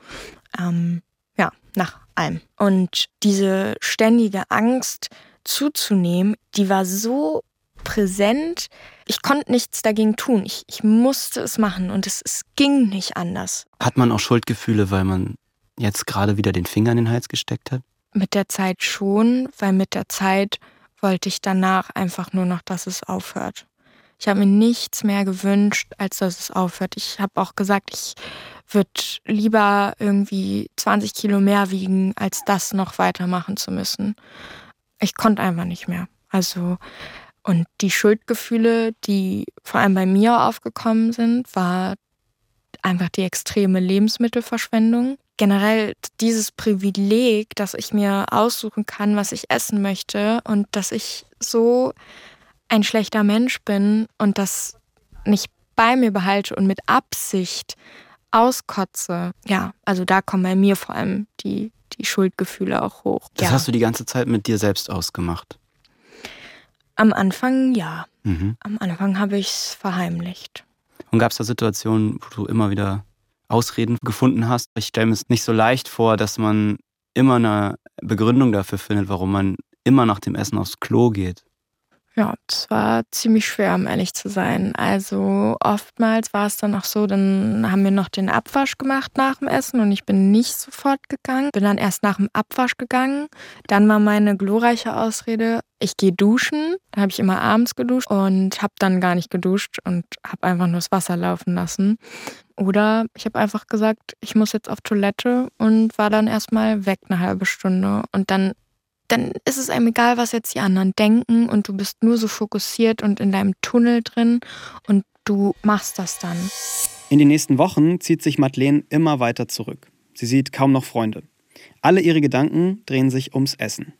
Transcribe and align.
Ähm, 0.58 1.02
ja, 1.38 1.52
nach 1.74 2.00
allem. 2.14 2.40
Und 2.56 3.06
diese 3.22 3.74
ständige 3.80 4.42
Angst 4.50 5.08
zuzunehmen, 5.44 6.36
die 6.56 6.68
war 6.68 6.84
so 6.84 7.42
präsent. 7.84 8.66
Ich 9.06 9.22
konnte 9.22 9.50
nichts 9.50 9.82
dagegen 9.82 10.16
tun. 10.16 10.44
Ich, 10.44 10.64
ich 10.66 10.82
musste 10.82 11.40
es 11.40 11.56
machen 11.56 11.90
und 11.90 12.06
es, 12.06 12.20
es 12.24 12.42
ging 12.56 12.88
nicht 12.88 13.16
anders. 13.16 13.66
Hat 13.80 13.96
man 13.96 14.10
auch 14.10 14.18
Schuldgefühle, 14.18 14.90
weil 14.90 15.04
man 15.04 15.36
jetzt 15.78 16.06
gerade 16.06 16.36
wieder 16.36 16.52
den 16.52 16.66
Finger 16.66 16.90
in 16.90 16.96
den 16.96 17.10
Hals 17.10 17.28
gesteckt 17.28 17.70
hat? 17.70 17.82
Mit 18.16 18.32
der 18.32 18.48
Zeit 18.48 18.82
schon, 18.82 19.50
weil 19.58 19.74
mit 19.74 19.92
der 19.92 20.08
Zeit 20.08 20.58
wollte 21.02 21.28
ich 21.28 21.42
danach 21.42 21.90
einfach 21.90 22.32
nur 22.32 22.46
noch, 22.46 22.62
dass 22.62 22.86
es 22.86 23.02
aufhört. 23.02 23.66
Ich 24.18 24.26
habe 24.26 24.40
mir 24.40 24.46
nichts 24.46 25.04
mehr 25.04 25.26
gewünscht, 25.26 25.92
als 25.98 26.16
dass 26.18 26.40
es 26.40 26.50
aufhört. 26.50 26.94
Ich 26.96 27.20
habe 27.20 27.38
auch 27.38 27.56
gesagt, 27.56 27.90
ich 27.92 28.14
würde 28.70 28.90
lieber 29.26 29.92
irgendwie 29.98 30.70
20 30.76 31.12
Kilo 31.12 31.40
mehr 31.40 31.70
wiegen, 31.70 32.14
als 32.16 32.42
das 32.46 32.72
noch 32.72 32.96
weitermachen 32.98 33.58
zu 33.58 33.70
müssen. 33.70 34.16
Ich 34.98 35.14
konnte 35.14 35.42
einfach 35.42 35.66
nicht 35.66 35.86
mehr. 35.86 36.08
Also, 36.30 36.78
und 37.42 37.66
die 37.82 37.90
Schuldgefühle, 37.90 38.94
die 39.04 39.44
vor 39.62 39.80
allem 39.80 39.92
bei 39.92 40.06
mir 40.06 40.40
aufgekommen 40.40 41.12
sind, 41.12 41.54
war 41.54 41.96
einfach 42.80 43.10
die 43.10 43.24
extreme 43.24 43.78
Lebensmittelverschwendung 43.78 45.18
generell 45.36 45.94
dieses 46.20 46.50
Privileg, 46.52 47.54
dass 47.56 47.74
ich 47.74 47.92
mir 47.92 48.26
aussuchen 48.30 48.86
kann, 48.86 49.16
was 49.16 49.32
ich 49.32 49.50
essen 49.50 49.82
möchte 49.82 50.40
und 50.44 50.66
dass 50.72 50.92
ich 50.92 51.26
so 51.40 51.92
ein 52.68 52.82
schlechter 52.82 53.22
Mensch 53.22 53.60
bin 53.62 54.06
und 54.18 54.38
das 54.38 54.78
nicht 55.24 55.50
bei 55.74 55.96
mir 55.96 56.10
behalte 56.10 56.56
und 56.56 56.66
mit 56.66 56.80
Absicht 56.86 57.76
auskotze, 58.30 59.32
ja, 59.46 59.72
also 59.84 60.04
da 60.04 60.22
kommen 60.22 60.42
bei 60.42 60.56
mir 60.56 60.76
vor 60.76 60.94
allem 60.94 61.26
die, 61.40 61.72
die 61.98 62.04
Schuldgefühle 62.04 62.82
auch 62.82 63.04
hoch. 63.04 63.28
Das 63.34 63.48
ja. 63.48 63.52
hast 63.52 63.68
du 63.68 63.72
die 63.72 63.78
ganze 63.78 64.04
Zeit 64.06 64.26
mit 64.26 64.46
dir 64.46 64.58
selbst 64.58 64.90
ausgemacht. 64.90 65.58
Am 66.96 67.12
Anfang 67.12 67.74
ja. 67.74 68.06
Mhm. 68.24 68.56
Am 68.60 68.78
Anfang 68.80 69.18
habe 69.18 69.36
ich 69.36 69.48
es 69.48 69.74
verheimlicht. 69.74 70.64
Und 71.10 71.18
gab 71.18 71.30
es 71.30 71.36
da 71.36 71.44
Situationen, 71.44 72.18
wo 72.20 72.34
du 72.34 72.46
immer 72.46 72.70
wieder 72.70 73.04
Ausreden 73.48 73.98
gefunden 74.02 74.48
hast? 74.48 74.70
Ich 74.76 74.86
stelle 74.86 75.06
mir 75.06 75.12
es 75.12 75.28
nicht 75.28 75.42
so 75.42 75.52
leicht 75.52 75.88
vor, 75.88 76.16
dass 76.16 76.38
man 76.38 76.76
immer 77.14 77.36
eine 77.36 77.76
Begründung 78.02 78.52
dafür 78.52 78.78
findet, 78.78 79.08
warum 79.08 79.32
man 79.32 79.56
immer 79.84 80.06
nach 80.06 80.20
dem 80.20 80.34
Essen 80.34 80.58
aufs 80.58 80.80
Klo 80.80 81.10
geht. 81.10 81.44
Ja, 82.18 82.34
das 82.46 82.70
war 82.70 83.02
ziemlich 83.10 83.46
schwer, 83.46 83.74
um 83.74 83.86
ehrlich 83.86 84.14
zu 84.14 84.30
sein. 84.30 84.74
Also 84.74 85.54
oftmals 85.60 86.32
war 86.32 86.46
es 86.46 86.56
dann 86.56 86.74
auch 86.74 86.84
so, 86.84 87.06
dann 87.06 87.70
haben 87.70 87.84
wir 87.84 87.90
noch 87.90 88.08
den 88.08 88.30
Abwasch 88.30 88.78
gemacht 88.78 89.18
nach 89.18 89.36
dem 89.36 89.48
Essen 89.48 89.80
und 89.80 89.92
ich 89.92 90.04
bin 90.04 90.30
nicht 90.30 90.54
sofort 90.54 91.10
gegangen. 91.10 91.50
Bin 91.52 91.62
dann 91.62 91.76
erst 91.76 92.02
nach 92.02 92.16
dem 92.16 92.30
Abwasch 92.32 92.78
gegangen. 92.78 93.26
Dann 93.66 93.86
war 93.86 93.98
meine 93.98 94.34
glorreiche 94.34 94.96
Ausrede, 94.96 95.60
ich 95.78 95.98
gehe 95.98 96.12
duschen. 96.12 96.76
Dann 96.92 97.02
habe 97.02 97.12
ich 97.12 97.18
immer 97.18 97.42
abends 97.42 97.74
geduscht 97.74 98.10
und 98.10 98.62
habe 98.62 98.72
dann 98.78 99.02
gar 99.02 99.14
nicht 99.14 99.30
geduscht 99.30 99.76
und 99.84 100.06
habe 100.26 100.42
einfach 100.42 100.68
nur 100.68 100.76
das 100.76 100.90
Wasser 100.90 101.18
laufen 101.18 101.54
lassen. 101.54 101.98
Oder 102.56 103.06
ich 103.16 103.24
habe 103.26 103.38
einfach 103.38 103.66
gesagt, 103.66 104.16
ich 104.20 104.34
muss 104.34 104.52
jetzt 104.52 104.68
auf 104.68 104.80
Toilette 104.80 105.48
und 105.58 105.96
war 105.98 106.10
dann 106.10 106.26
erstmal 106.26 106.86
weg 106.86 107.00
eine 107.08 107.20
halbe 107.20 107.46
Stunde. 107.46 108.02
Und 108.12 108.30
dann 108.30 108.52
dann 109.08 109.32
ist 109.44 109.58
es 109.58 109.70
einem 109.70 109.88
egal, 109.88 110.16
was 110.16 110.32
jetzt 110.32 110.54
die 110.54 110.60
anderen 110.60 110.92
denken 110.98 111.48
und 111.48 111.68
du 111.68 111.72
bist 111.72 112.02
nur 112.02 112.16
so 112.16 112.28
fokussiert 112.28 113.02
und 113.02 113.20
in 113.20 113.32
deinem 113.32 113.54
Tunnel 113.62 114.02
drin 114.02 114.40
und 114.88 115.04
du 115.24 115.54
machst 115.62 115.98
das 115.98 116.18
dann. 116.18 116.36
In 117.08 117.18
den 117.18 117.28
nächsten 117.28 117.58
Wochen 117.58 118.00
zieht 118.00 118.22
sich 118.22 118.38
Madeleine 118.38 118.84
immer 118.88 119.20
weiter 119.20 119.48
zurück. 119.48 119.86
Sie 120.14 120.26
sieht 120.26 120.52
kaum 120.52 120.72
noch 120.72 120.84
Freunde. 120.84 121.22
Alle 121.82 122.00
ihre 122.00 122.20
Gedanken 122.20 122.82
drehen 122.86 123.10
sich 123.10 123.34
ums 123.34 123.54
Essen. 123.54 123.92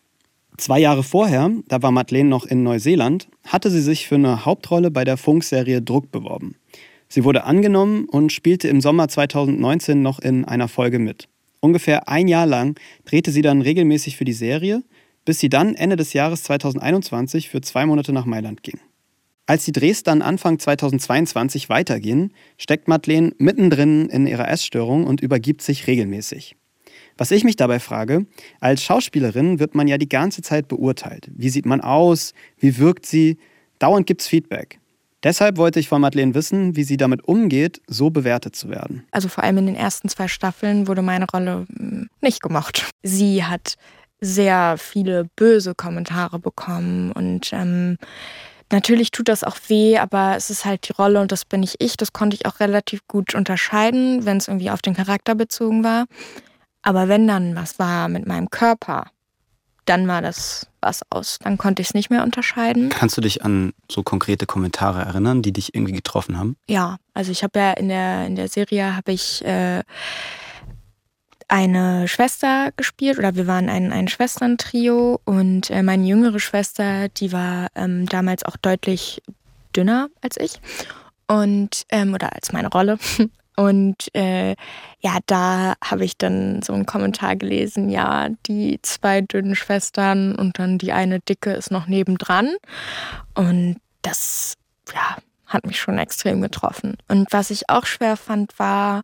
Zwei 0.56 0.78
Jahre 0.78 1.02
vorher, 1.02 1.50
da 1.68 1.82
war 1.82 1.90
Madeleine 1.90 2.28
noch 2.28 2.46
in 2.46 2.62
Neuseeland, 2.62 3.28
hatte 3.46 3.70
sie 3.70 3.82
sich 3.82 4.08
für 4.08 4.14
eine 4.14 4.44
Hauptrolle 4.44 4.90
bei 4.90 5.04
der 5.04 5.18
Funkserie 5.18 5.82
Druck 5.82 6.10
beworben. 6.10 6.56
Sie 7.08 7.24
wurde 7.24 7.44
angenommen 7.44 8.06
und 8.06 8.32
spielte 8.32 8.68
im 8.68 8.80
Sommer 8.80 9.08
2019 9.08 10.02
noch 10.02 10.18
in 10.18 10.44
einer 10.44 10.68
Folge 10.68 10.98
mit. 10.98 11.28
Ungefähr 11.60 12.08
ein 12.08 12.28
Jahr 12.28 12.46
lang 12.46 12.78
drehte 13.04 13.30
sie 13.30 13.42
dann 13.42 13.62
regelmäßig 13.62 14.16
für 14.16 14.24
die 14.24 14.32
Serie, 14.32 14.82
bis 15.24 15.38
sie 15.38 15.48
dann 15.48 15.74
Ende 15.74 15.96
des 15.96 16.12
Jahres 16.12 16.42
2021 16.44 17.48
für 17.48 17.60
zwei 17.60 17.86
Monate 17.86 18.12
nach 18.12 18.26
Mailand 18.26 18.62
ging. 18.62 18.78
Als 19.46 19.64
die 19.64 19.72
Drehs 19.72 20.02
dann 20.02 20.22
Anfang 20.22 20.58
2022 20.58 21.68
weitergehen, 21.68 22.32
steckt 22.58 22.88
Madeleine 22.88 23.32
mittendrin 23.38 24.08
in 24.08 24.26
ihrer 24.26 24.48
Essstörung 24.48 25.04
und 25.04 25.20
übergibt 25.20 25.62
sich 25.62 25.86
regelmäßig. 25.86 26.56
Was 27.16 27.30
ich 27.30 27.44
mich 27.44 27.56
dabei 27.56 27.78
frage, 27.78 28.26
als 28.60 28.82
Schauspielerin 28.82 29.58
wird 29.58 29.74
man 29.74 29.88
ja 29.88 29.98
die 29.98 30.08
ganze 30.08 30.42
Zeit 30.42 30.68
beurteilt. 30.68 31.30
Wie 31.34 31.48
sieht 31.48 31.64
man 31.64 31.80
aus? 31.80 32.34
Wie 32.58 32.78
wirkt 32.78 33.06
sie? 33.06 33.38
Dauernd 33.78 34.06
gibt 34.06 34.20
es 34.20 34.28
Feedback. 34.28 34.80
Deshalb 35.22 35.56
wollte 35.56 35.80
ich 35.80 35.88
von 35.88 36.00
Madeleine 36.00 36.34
wissen, 36.34 36.76
wie 36.76 36.84
sie 36.84 36.96
damit 36.96 37.24
umgeht, 37.26 37.80
so 37.86 38.10
bewertet 38.10 38.54
zu 38.54 38.68
werden. 38.68 39.06
Also 39.10 39.28
vor 39.28 39.44
allem 39.44 39.58
in 39.58 39.66
den 39.66 39.76
ersten 39.76 40.08
zwei 40.08 40.28
Staffeln 40.28 40.86
wurde 40.86 41.02
meine 41.02 41.26
Rolle 41.32 41.66
hm, 41.76 42.08
nicht 42.20 42.42
gemocht. 42.42 42.90
Sie 43.02 43.44
hat 43.44 43.74
sehr 44.20 44.76
viele 44.78 45.26
böse 45.36 45.74
Kommentare 45.74 46.38
bekommen 46.38 47.12
und 47.12 47.52
ähm, 47.52 47.96
natürlich 48.72 49.10
tut 49.10 49.28
das 49.28 49.44
auch 49.44 49.56
weh, 49.68 49.98
aber 49.98 50.34
es 50.36 50.50
ist 50.50 50.64
halt 50.64 50.88
die 50.88 50.92
Rolle 50.92 51.20
und 51.20 51.32
das 51.32 51.44
bin 51.44 51.62
ich 51.62 51.76
ich. 51.78 51.96
Das 51.96 52.12
konnte 52.12 52.36
ich 52.36 52.46
auch 52.46 52.60
relativ 52.60 53.06
gut 53.06 53.34
unterscheiden, 53.34 54.24
wenn 54.24 54.38
es 54.38 54.48
irgendwie 54.48 54.70
auf 54.70 54.82
den 54.82 54.94
Charakter 54.94 55.34
bezogen 55.34 55.84
war. 55.84 56.06
Aber 56.82 57.08
wenn 57.08 57.26
dann 57.26 57.56
was 57.56 57.78
war 57.78 58.08
mit 58.08 58.26
meinem 58.26 58.48
Körper, 58.48 59.06
dann 59.86 60.06
war 60.08 60.20
das 60.20 60.66
was 60.80 61.02
aus. 61.10 61.38
Dann 61.42 61.58
konnte 61.58 61.82
ich 61.82 61.88
es 61.88 61.94
nicht 61.94 62.10
mehr 62.10 62.22
unterscheiden. 62.22 62.90
Kannst 62.90 63.16
du 63.16 63.20
dich 63.20 63.44
an 63.44 63.72
so 63.90 64.02
konkrete 64.02 64.46
Kommentare 64.46 65.02
erinnern, 65.02 65.42
die 65.42 65.52
dich 65.52 65.74
irgendwie 65.74 65.92
getroffen 65.92 66.38
haben? 66.38 66.56
Ja, 66.68 66.98
also 67.14 67.32
ich 67.32 67.42
habe 67.42 67.58
ja 67.58 67.72
in 67.72 67.88
der, 67.88 68.26
in 68.26 68.36
der 68.36 68.48
Serie 68.48 68.96
habe 68.96 69.12
ich 69.12 69.44
äh, 69.44 69.82
eine 71.48 72.08
Schwester 72.08 72.72
gespielt 72.76 73.18
oder 73.18 73.34
wir 73.36 73.46
waren 73.46 73.68
ein, 73.68 73.92
ein 73.92 74.08
Schwesterntrio 74.08 75.20
und 75.24 75.70
äh, 75.70 75.82
meine 75.82 76.06
jüngere 76.06 76.40
Schwester, 76.40 77.08
die 77.08 77.32
war 77.32 77.68
ähm, 77.74 78.06
damals 78.06 78.44
auch 78.44 78.56
deutlich 78.56 79.22
dünner 79.74 80.08
als 80.22 80.36
ich 80.38 80.60
und 81.28 81.82
ähm, 81.90 82.14
oder 82.14 82.34
als 82.34 82.52
meine 82.52 82.68
Rolle. 82.68 82.98
Und 83.56 84.14
äh, 84.14 84.54
ja, 85.00 85.18
da 85.26 85.74
habe 85.82 86.04
ich 86.04 86.18
dann 86.18 86.62
so 86.62 86.74
einen 86.74 86.86
Kommentar 86.86 87.36
gelesen, 87.36 87.88
ja, 87.88 88.28
die 88.46 88.78
zwei 88.82 89.22
dünnen 89.22 89.56
Schwestern 89.56 90.34
und 90.34 90.58
dann 90.58 90.78
die 90.78 90.92
eine 90.92 91.20
dicke 91.20 91.52
ist 91.52 91.70
noch 91.70 91.86
nebendran. 91.86 92.54
Und 93.34 93.78
das, 94.02 94.54
ja, 94.94 95.16
hat 95.46 95.64
mich 95.66 95.80
schon 95.80 95.98
extrem 95.98 96.42
getroffen. 96.42 96.98
Und 97.08 97.32
was 97.32 97.50
ich 97.50 97.70
auch 97.70 97.86
schwer 97.86 98.16
fand, 98.16 98.58
war, 98.58 99.02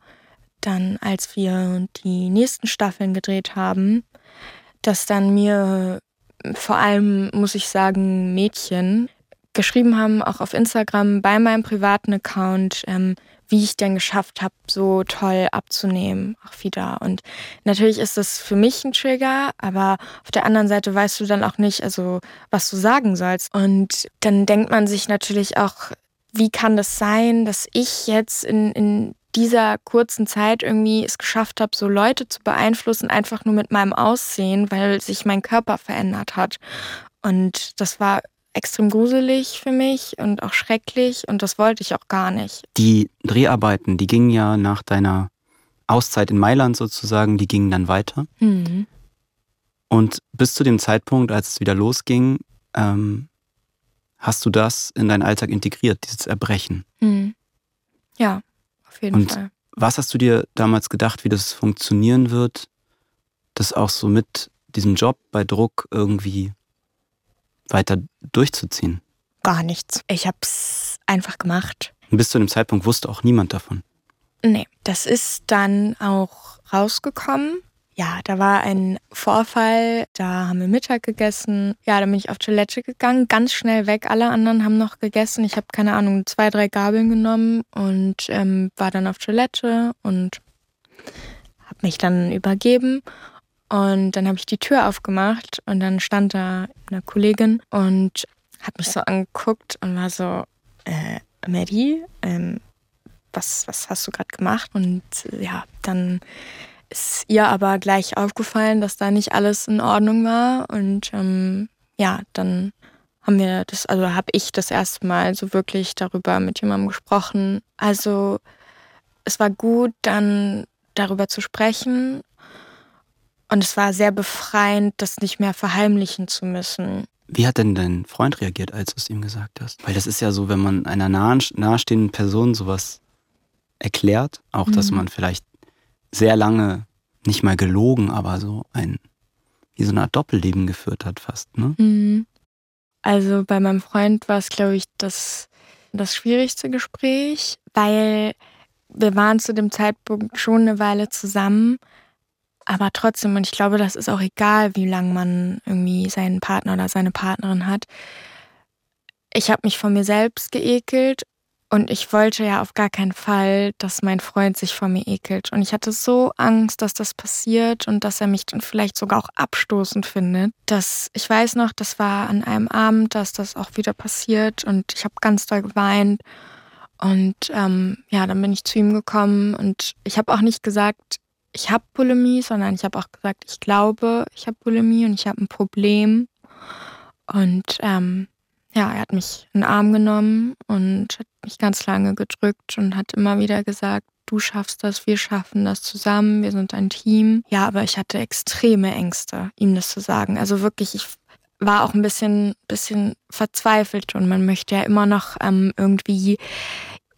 dann, 0.61 0.99
als 1.01 1.35
wir 1.35 1.87
die 2.05 2.29
nächsten 2.29 2.67
Staffeln 2.67 3.15
gedreht 3.15 3.57
haben, 3.57 4.05
dass 4.83 5.07
dann 5.07 5.35
mir 5.35 5.99
vor 6.55 6.77
allem, 6.77 7.31
muss 7.33 7.55
ich 7.55 7.69
sagen, 7.69 8.35
Mädchen 8.35 9.09
geschrieben 9.53 9.97
haben, 9.97 10.23
auch 10.23 10.41
auf 10.41 10.55
Instagram 10.55 11.23
bei 11.23 11.39
meinem 11.39 11.63
privaten 11.63 12.15
Account, 12.15 12.83
ähm, 12.87 13.15
wie 13.53 13.63
ich 13.63 13.77
denn 13.77 13.95
geschafft 13.95 14.41
habe, 14.41 14.55
so 14.67 15.05
toll 15.05 15.47
abzunehmen, 15.53 16.37
auch 16.49 16.65
wieder. 16.65 17.03
Und 17.03 17.21
natürlich 17.65 17.99
ist 17.99 18.17
das 18.17 18.39
für 18.39 18.57
mich 18.57 18.83
ein 18.83 18.93
Trigger, 18.93 19.51
aber 19.59 19.99
auf 20.25 20.31
der 20.31 20.47
anderen 20.47 20.69
Seite 20.69 20.95
weißt 20.95 21.21
du 21.21 21.27
dann 21.27 21.45
auch 21.45 21.59
nicht, 21.59 21.83
also 21.83 22.21
was 22.51 22.71
du 22.71 22.77
sagen 22.77 23.15
sollst. 23.15 23.55
Und 23.55 24.09
dann 24.21 24.47
denkt 24.47 24.71
man 24.71 24.87
sich 24.87 25.07
natürlich 25.07 25.59
auch, 25.59 25.93
wie 26.33 26.49
kann 26.49 26.79
das 26.79 26.97
sein, 26.97 27.45
dass 27.45 27.69
ich 27.75 28.07
jetzt 28.07 28.43
in, 28.43 28.73
in 28.73 29.15
dieser 29.37 29.77
kurzen 29.85 30.27
Zeit 30.27 30.63
irgendwie 30.63 31.05
es 31.05 31.19
geschafft 31.19 31.61
habe, 31.61 31.77
so 31.77 31.89
Leute 31.89 32.27
zu 32.27 32.41
beeinflussen, 32.43 33.11
einfach 33.11 33.45
nur 33.45 33.55
mit 33.55 33.71
meinem 33.71 33.93
Aussehen, 33.93 34.71
weil 34.71 35.03
sich 35.03 35.27
mein 35.27 35.43
Körper 35.43 35.77
verändert 35.77 36.37
hat. 36.37 36.57
Und 37.21 37.79
das 37.79 38.01
war 38.01 38.23
extrem 38.55 38.91
gruselig 38.91 39.61
für 39.61 39.73
mich 39.73 40.17
und 40.19 40.43
auch 40.43 40.53
schrecklich 40.53 41.27
und 41.29 41.43
das 41.43 41.59
wollte 41.59 41.83
ich 41.83 41.95
auch 41.95 42.09
gar 42.09 42.31
nicht. 42.31 42.65
Die 42.77 43.11
Dreharbeiten, 43.25 43.97
die 43.97 44.07
gingen 44.07 44.31
ja 44.31 44.57
nach 44.57 44.83
deiner 44.83 45.29
Auszeit 45.87 46.31
in 46.31 46.39
Mailand 46.39 46.77
sozusagen, 46.77 47.39
die 47.39 47.49
gingen 47.49 47.71
dann 47.71 47.89
weiter. 47.89 48.27
Mhm. 48.41 48.87
Und 49.89 50.19
bis 50.33 50.55
zu 50.55 50.65
dem 50.65 50.79
Zeitpunkt, 50.79 51.33
als 51.33 51.51
es 51.51 51.61
wieder 51.61 51.75
losging, 51.75 52.39
ähm, 52.75 53.29
hast 54.19 54.45
du 54.47 54.51
das 54.51 54.91
in 54.95 55.09
deinen 55.09 55.23
Alltag 55.23 55.51
integriert, 55.51 55.99
dieses 56.05 56.27
Erbrechen. 56.27 56.85
Mhm. 57.01 57.35
Ja, 58.19 58.41
auf 58.89 59.03
jeden 59.03 59.17
Und 59.17 59.33
Fall. 59.33 59.51
Was 59.75 59.99
hast 59.99 60.13
du 60.15 60.19
dir 60.19 60.47
damals 60.55 60.89
gedacht, 60.89 61.25
wie 61.25 61.29
das 61.29 61.53
funktionieren 61.53 62.31
wird, 62.31 62.69
das 63.55 63.73
auch 63.73 63.89
so 63.89 64.09
mit 64.09 64.51
diesem 64.69 64.95
Job 64.95 65.19
bei 65.31 65.45
Druck 65.45 65.89
irgendwie 65.91 66.53
weiter 67.69 67.99
durchzuziehen? 68.33 69.01
Gar 69.43 69.63
nichts. 69.63 70.03
Ich 70.09 70.27
habe 70.27 70.39
es 70.41 70.99
einfach 71.07 71.39
gemacht. 71.39 71.95
Und 72.11 72.19
bis 72.19 72.29
zu 72.29 72.39
dem 72.39 72.49
Zeitpunkt 72.49 72.87
wusste 72.87 73.09
auch 73.09 73.23
niemand 73.23 73.53
davon. 73.53 73.83
Nee, 74.45 74.67
das 74.85 75.07
ist 75.07 75.45
dann 75.47 75.97
auch 75.99 76.59
rausgekommen. 76.73 77.63
Ja, 77.95 78.21
da 78.25 78.39
war 78.39 78.63
ein 78.63 78.99
Vorfall, 79.13 80.07
da 80.15 80.49
haben 80.49 80.61
wir 80.61 80.69
Mittag 80.69 81.03
gegessen. 81.03 81.75
Ja, 81.85 82.01
dann 82.01 82.11
bin 82.11 82.19
ich 82.19 82.31
auf 82.31 82.39
Toilette 82.39 82.83
gegangen, 82.83 83.29
ganz 83.29 83.53
schnell 83.53 83.87
weg. 83.87 84.11
Alle 84.11 84.31
anderen 84.31 84.65
haben 84.65 84.79
noch 84.79 84.99
gegessen. 84.99 85.45
Ich 85.45 85.57
habe 85.57 85.67
keine 85.73 85.95
Ahnung, 85.95 86.25
zwei, 86.25 86.49
drei 86.49 86.69
Gabeln 86.69 87.11
genommen 87.11 87.63
und 87.75 88.29
ähm, 88.29 88.71
war 88.77 88.91
dann 88.91 89.07
auf 89.07 89.19
Toilette 89.19 89.93
und 90.03 90.41
habe 91.67 91.79
mich 91.83 91.99
dann 91.99 92.33
übergeben. 92.33 93.03
Und 93.73 94.13
dann 94.13 94.29
habe 94.29 94.37
ich 94.37 94.45
die 94.45 94.59
Tür 94.59 94.87
aufgemacht 94.87 95.63
und 95.65 95.81
dann 95.81 95.99
stand 95.99 96.35
da 96.35 96.67
eine 96.91 97.01
Kollegin 97.01 97.63
und 97.71 98.25
hat 98.61 98.77
mich 98.77 98.91
so 98.91 99.01
angeguckt 99.01 99.79
und 99.81 99.97
war 99.97 100.11
so, 100.11 100.45
äh, 100.85 101.21
Mary, 101.49 102.05
ähm, 102.21 102.61
was, 103.33 103.67
was 103.67 103.89
hast 103.89 104.07
du 104.07 104.11
gerade 104.11 104.29
gemacht? 104.29 104.71
Und 104.75 105.03
ja, 105.41 105.65
dann 105.81 106.21
ist 106.91 107.25
ihr 107.29 107.49
aber 107.49 107.79
gleich 107.79 108.19
aufgefallen, 108.19 108.83
dass 108.83 108.99
da 108.99 109.11
nicht 109.11 109.33
alles 109.33 109.69
in 109.69 109.81
Ordnung 109.81 110.23
war. 110.23 110.69
Und 110.69 111.11
ähm, 111.15 111.71
ja, 111.99 112.21
dann 112.35 112.73
haben 113.23 113.39
wir 113.39 113.65
das, 113.65 113.87
also 113.87 114.13
habe 114.13 114.29
ich 114.33 114.53
das 114.53 114.71
erste 114.71 115.07
Mal 115.07 115.35
so 115.35 115.55
wirklich 115.55 115.95
darüber 115.95 116.41
mit 116.41 116.61
jemandem 116.61 116.89
gesprochen. 116.89 117.63
Also 117.79 118.39
es 119.25 119.41
war 119.41 119.49
gut, 119.49 119.93
dann 120.03 120.65
darüber 120.93 121.27
zu 121.27 121.41
sprechen. 121.41 122.21
Und 123.53 123.63
es 123.63 123.77
war 123.77 123.93
sehr 123.93 124.13
befreiend, 124.13 124.95
das 124.97 125.19
nicht 125.19 125.39
mehr 125.39 125.53
verheimlichen 125.53 126.27
zu 126.27 126.47
müssen. 126.47 127.05
Wie 127.29 127.47
hat 127.47 127.59
denn 127.59 127.75
dein 127.75 128.07
Freund 128.07 128.41
reagiert, 128.41 128.73
als 128.73 128.95
du 128.95 128.97
es 128.97 129.11
ihm 129.11 129.21
gesagt 129.21 129.61
hast? 129.61 129.87
Weil 129.87 129.93
das 129.95 130.07
ist 130.07 130.21
ja 130.21 130.33
so, 130.33 130.49
wenn 130.49 130.59
man 130.59 130.87
einer 130.87 131.11
nahen, 131.11 131.43
nahestehenden 131.55 132.11
Person 132.11 132.55
sowas 132.55 133.01
erklärt. 133.79 134.41
Auch, 134.53 134.71
dass 134.71 134.91
Mhm. 134.91 134.97
man 134.97 135.09
vielleicht 135.09 135.45
sehr 136.13 136.35
lange 136.37 136.87
nicht 137.27 137.43
mal 137.43 137.57
gelogen, 137.57 138.11
aber 138.11 138.41
so 138.41 138.65
ein, 138.73 138.97
wie 139.75 139.85
so 139.85 139.91
eine 139.91 140.03
Art 140.03 140.17
Doppelleben 140.17 140.67
geführt 140.67 141.05
hat 141.05 141.21
fast, 141.21 141.57
ne? 141.57 141.75
Mhm. 141.79 142.27
Also 143.03 143.45
bei 143.47 143.61
meinem 143.61 143.81
Freund 143.81 144.29
war 144.29 144.39
es, 144.39 144.49
glaube 144.49 144.77
ich, 144.77 144.85
das, 144.97 145.49
das 145.93 146.15
schwierigste 146.15 146.71
Gespräch, 146.71 147.57
weil 147.75 148.33
wir 148.89 149.15
waren 149.15 149.41
zu 149.41 149.53
dem 149.53 149.71
Zeitpunkt 149.71 150.39
schon 150.39 150.63
eine 150.63 150.79
Weile 150.79 151.09
zusammen, 151.09 151.79
aber 152.67 152.91
trotzdem, 152.93 153.37
und 153.37 153.47
ich 153.47 153.53
glaube, 153.53 153.79
das 153.79 153.97
ist 153.97 154.09
auch 154.09 154.21
egal, 154.21 154.75
wie 154.75 154.89
lange 154.89 155.13
man 155.13 155.59
irgendwie 155.67 156.09
seinen 156.09 156.41
Partner 156.41 156.75
oder 156.75 156.89
seine 156.89 157.11
Partnerin 157.11 157.67
hat. 157.67 157.85
Ich 159.33 159.51
habe 159.51 159.61
mich 159.65 159.79
von 159.79 159.93
mir 159.93 160.05
selbst 160.05 160.53
geekelt 160.53 161.23
und 161.73 161.91
ich 161.91 162.13
wollte 162.13 162.45
ja 162.45 162.61
auf 162.61 162.75
gar 162.75 162.91
keinen 162.91 163.13
Fall, 163.13 163.73
dass 163.79 164.03
mein 164.03 164.21
Freund 164.21 164.59
sich 164.59 164.75
von 164.75 164.93
mir 164.93 165.07
ekelt. 165.07 165.53
Und 165.53 165.63
ich 165.63 165.73
hatte 165.73 165.91
so 165.91 166.31
Angst, 166.37 166.83
dass 166.83 166.93
das 166.93 167.15
passiert 167.15 167.89
und 167.89 168.05
dass 168.05 168.21
er 168.21 168.27
mich 168.27 168.45
dann 168.45 168.61
vielleicht 168.61 168.99
sogar 168.99 169.19
auch 169.21 169.29
abstoßend 169.37 170.05
findet. 170.05 170.53
Dass 170.67 171.09
ich 171.15 171.29
weiß 171.31 171.55
noch, 171.55 171.73
das 171.73 171.99
war 171.99 172.29
an 172.29 172.45
einem 172.45 172.69
Abend, 172.69 173.15
dass 173.15 173.33
das 173.33 173.57
auch 173.57 173.71
wieder 173.77 173.95
passiert 173.95 174.65
und 174.65 174.93
ich 174.95 175.05
habe 175.05 175.15
ganz 175.23 175.47
doll 175.47 175.63
geweint. 175.63 176.21
Und 177.01 177.37
ähm, 177.55 178.05
ja, 178.11 178.27
dann 178.27 178.43
bin 178.43 178.53
ich 178.53 178.65
zu 178.65 178.79
ihm 178.79 178.93
gekommen 178.93 179.55
und 179.55 179.93
ich 180.05 180.19
habe 180.19 180.33
auch 180.35 180.43
nicht 180.43 180.63
gesagt, 180.63 181.17
ich 181.53 181.71
habe 181.71 181.85
Bulimie, 181.93 182.43
sondern 182.43 182.75
ich 182.75 182.85
habe 182.85 182.99
auch 182.99 183.11
gesagt, 183.11 183.45
ich 183.49 183.61
glaube, 183.61 184.27
ich 184.35 184.47
habe 184.47 184.57
Bulimie 184.63 185.05
und 185.05 185.15
ich 185.15 185.27
habe 185.27 185.43
ein 185.43 185.49
Problem. 185.49 186.29
Und 187.33 187.79
ähm, 187.81 188.29
ja, 188.75 188.93
er 188.93 189.01
hat 189.01 189.13
mich 189.13 189.49
in 189.53 189.61
den 189.61 189.69
Arm 189.69 189.93
genommen 189.93 190.55
und 190.67 191.19
hat 191.19 191.27
mich 191.45 191.59
ganz 191.59 191.87
lange 191.87 192.15
gedrückt 192.15 192.79
und 192.79 192.97
hat 192.97 193.13
immer 193.15 193.39
wieder 193.39 193.63
gesagt, 193.65 194.07
du 194.27 194.39
schaffst 194.39 194.83
das, 194.83 195.07
wir 195.07 195.19
schaffen 195.19 195.65
das 195.65 195.83
zusammen, 195.83 196.43
wir 196.43 196.53
sind 196.53 196.73
ein 196.73 196.89
Team. 196.89 197.45
Ja, 197.49 197.67
aber 197.67 197.83
ich 197.83 197.99
hatte 197.99 198.19
extreme 198.19 198.95
Ängste, 198.95 199.51
ihm 199.59 199.75
das 199.75 199.91
zu 199.91 200.01
sagen. 200.01 200.39
Also 200.39 200.63
wirklich, 200.63 200.95
ich 200.95 201.07
war 201.59 201.85
auch 201.85 201.95
ein 201.95 202.03
bisschen, 202.03 202.55
bisschen 202.67 203.15
verzweifelt 203.31 204.15
und 204.15 204.29
man 204.29 204.47
möchte 204.47 204.75
ja 204.75 204.83
immer 204.83 205.07
noch 205.07 205.37
ähm, 205.41 205.73
irgendwie 205.77 206.39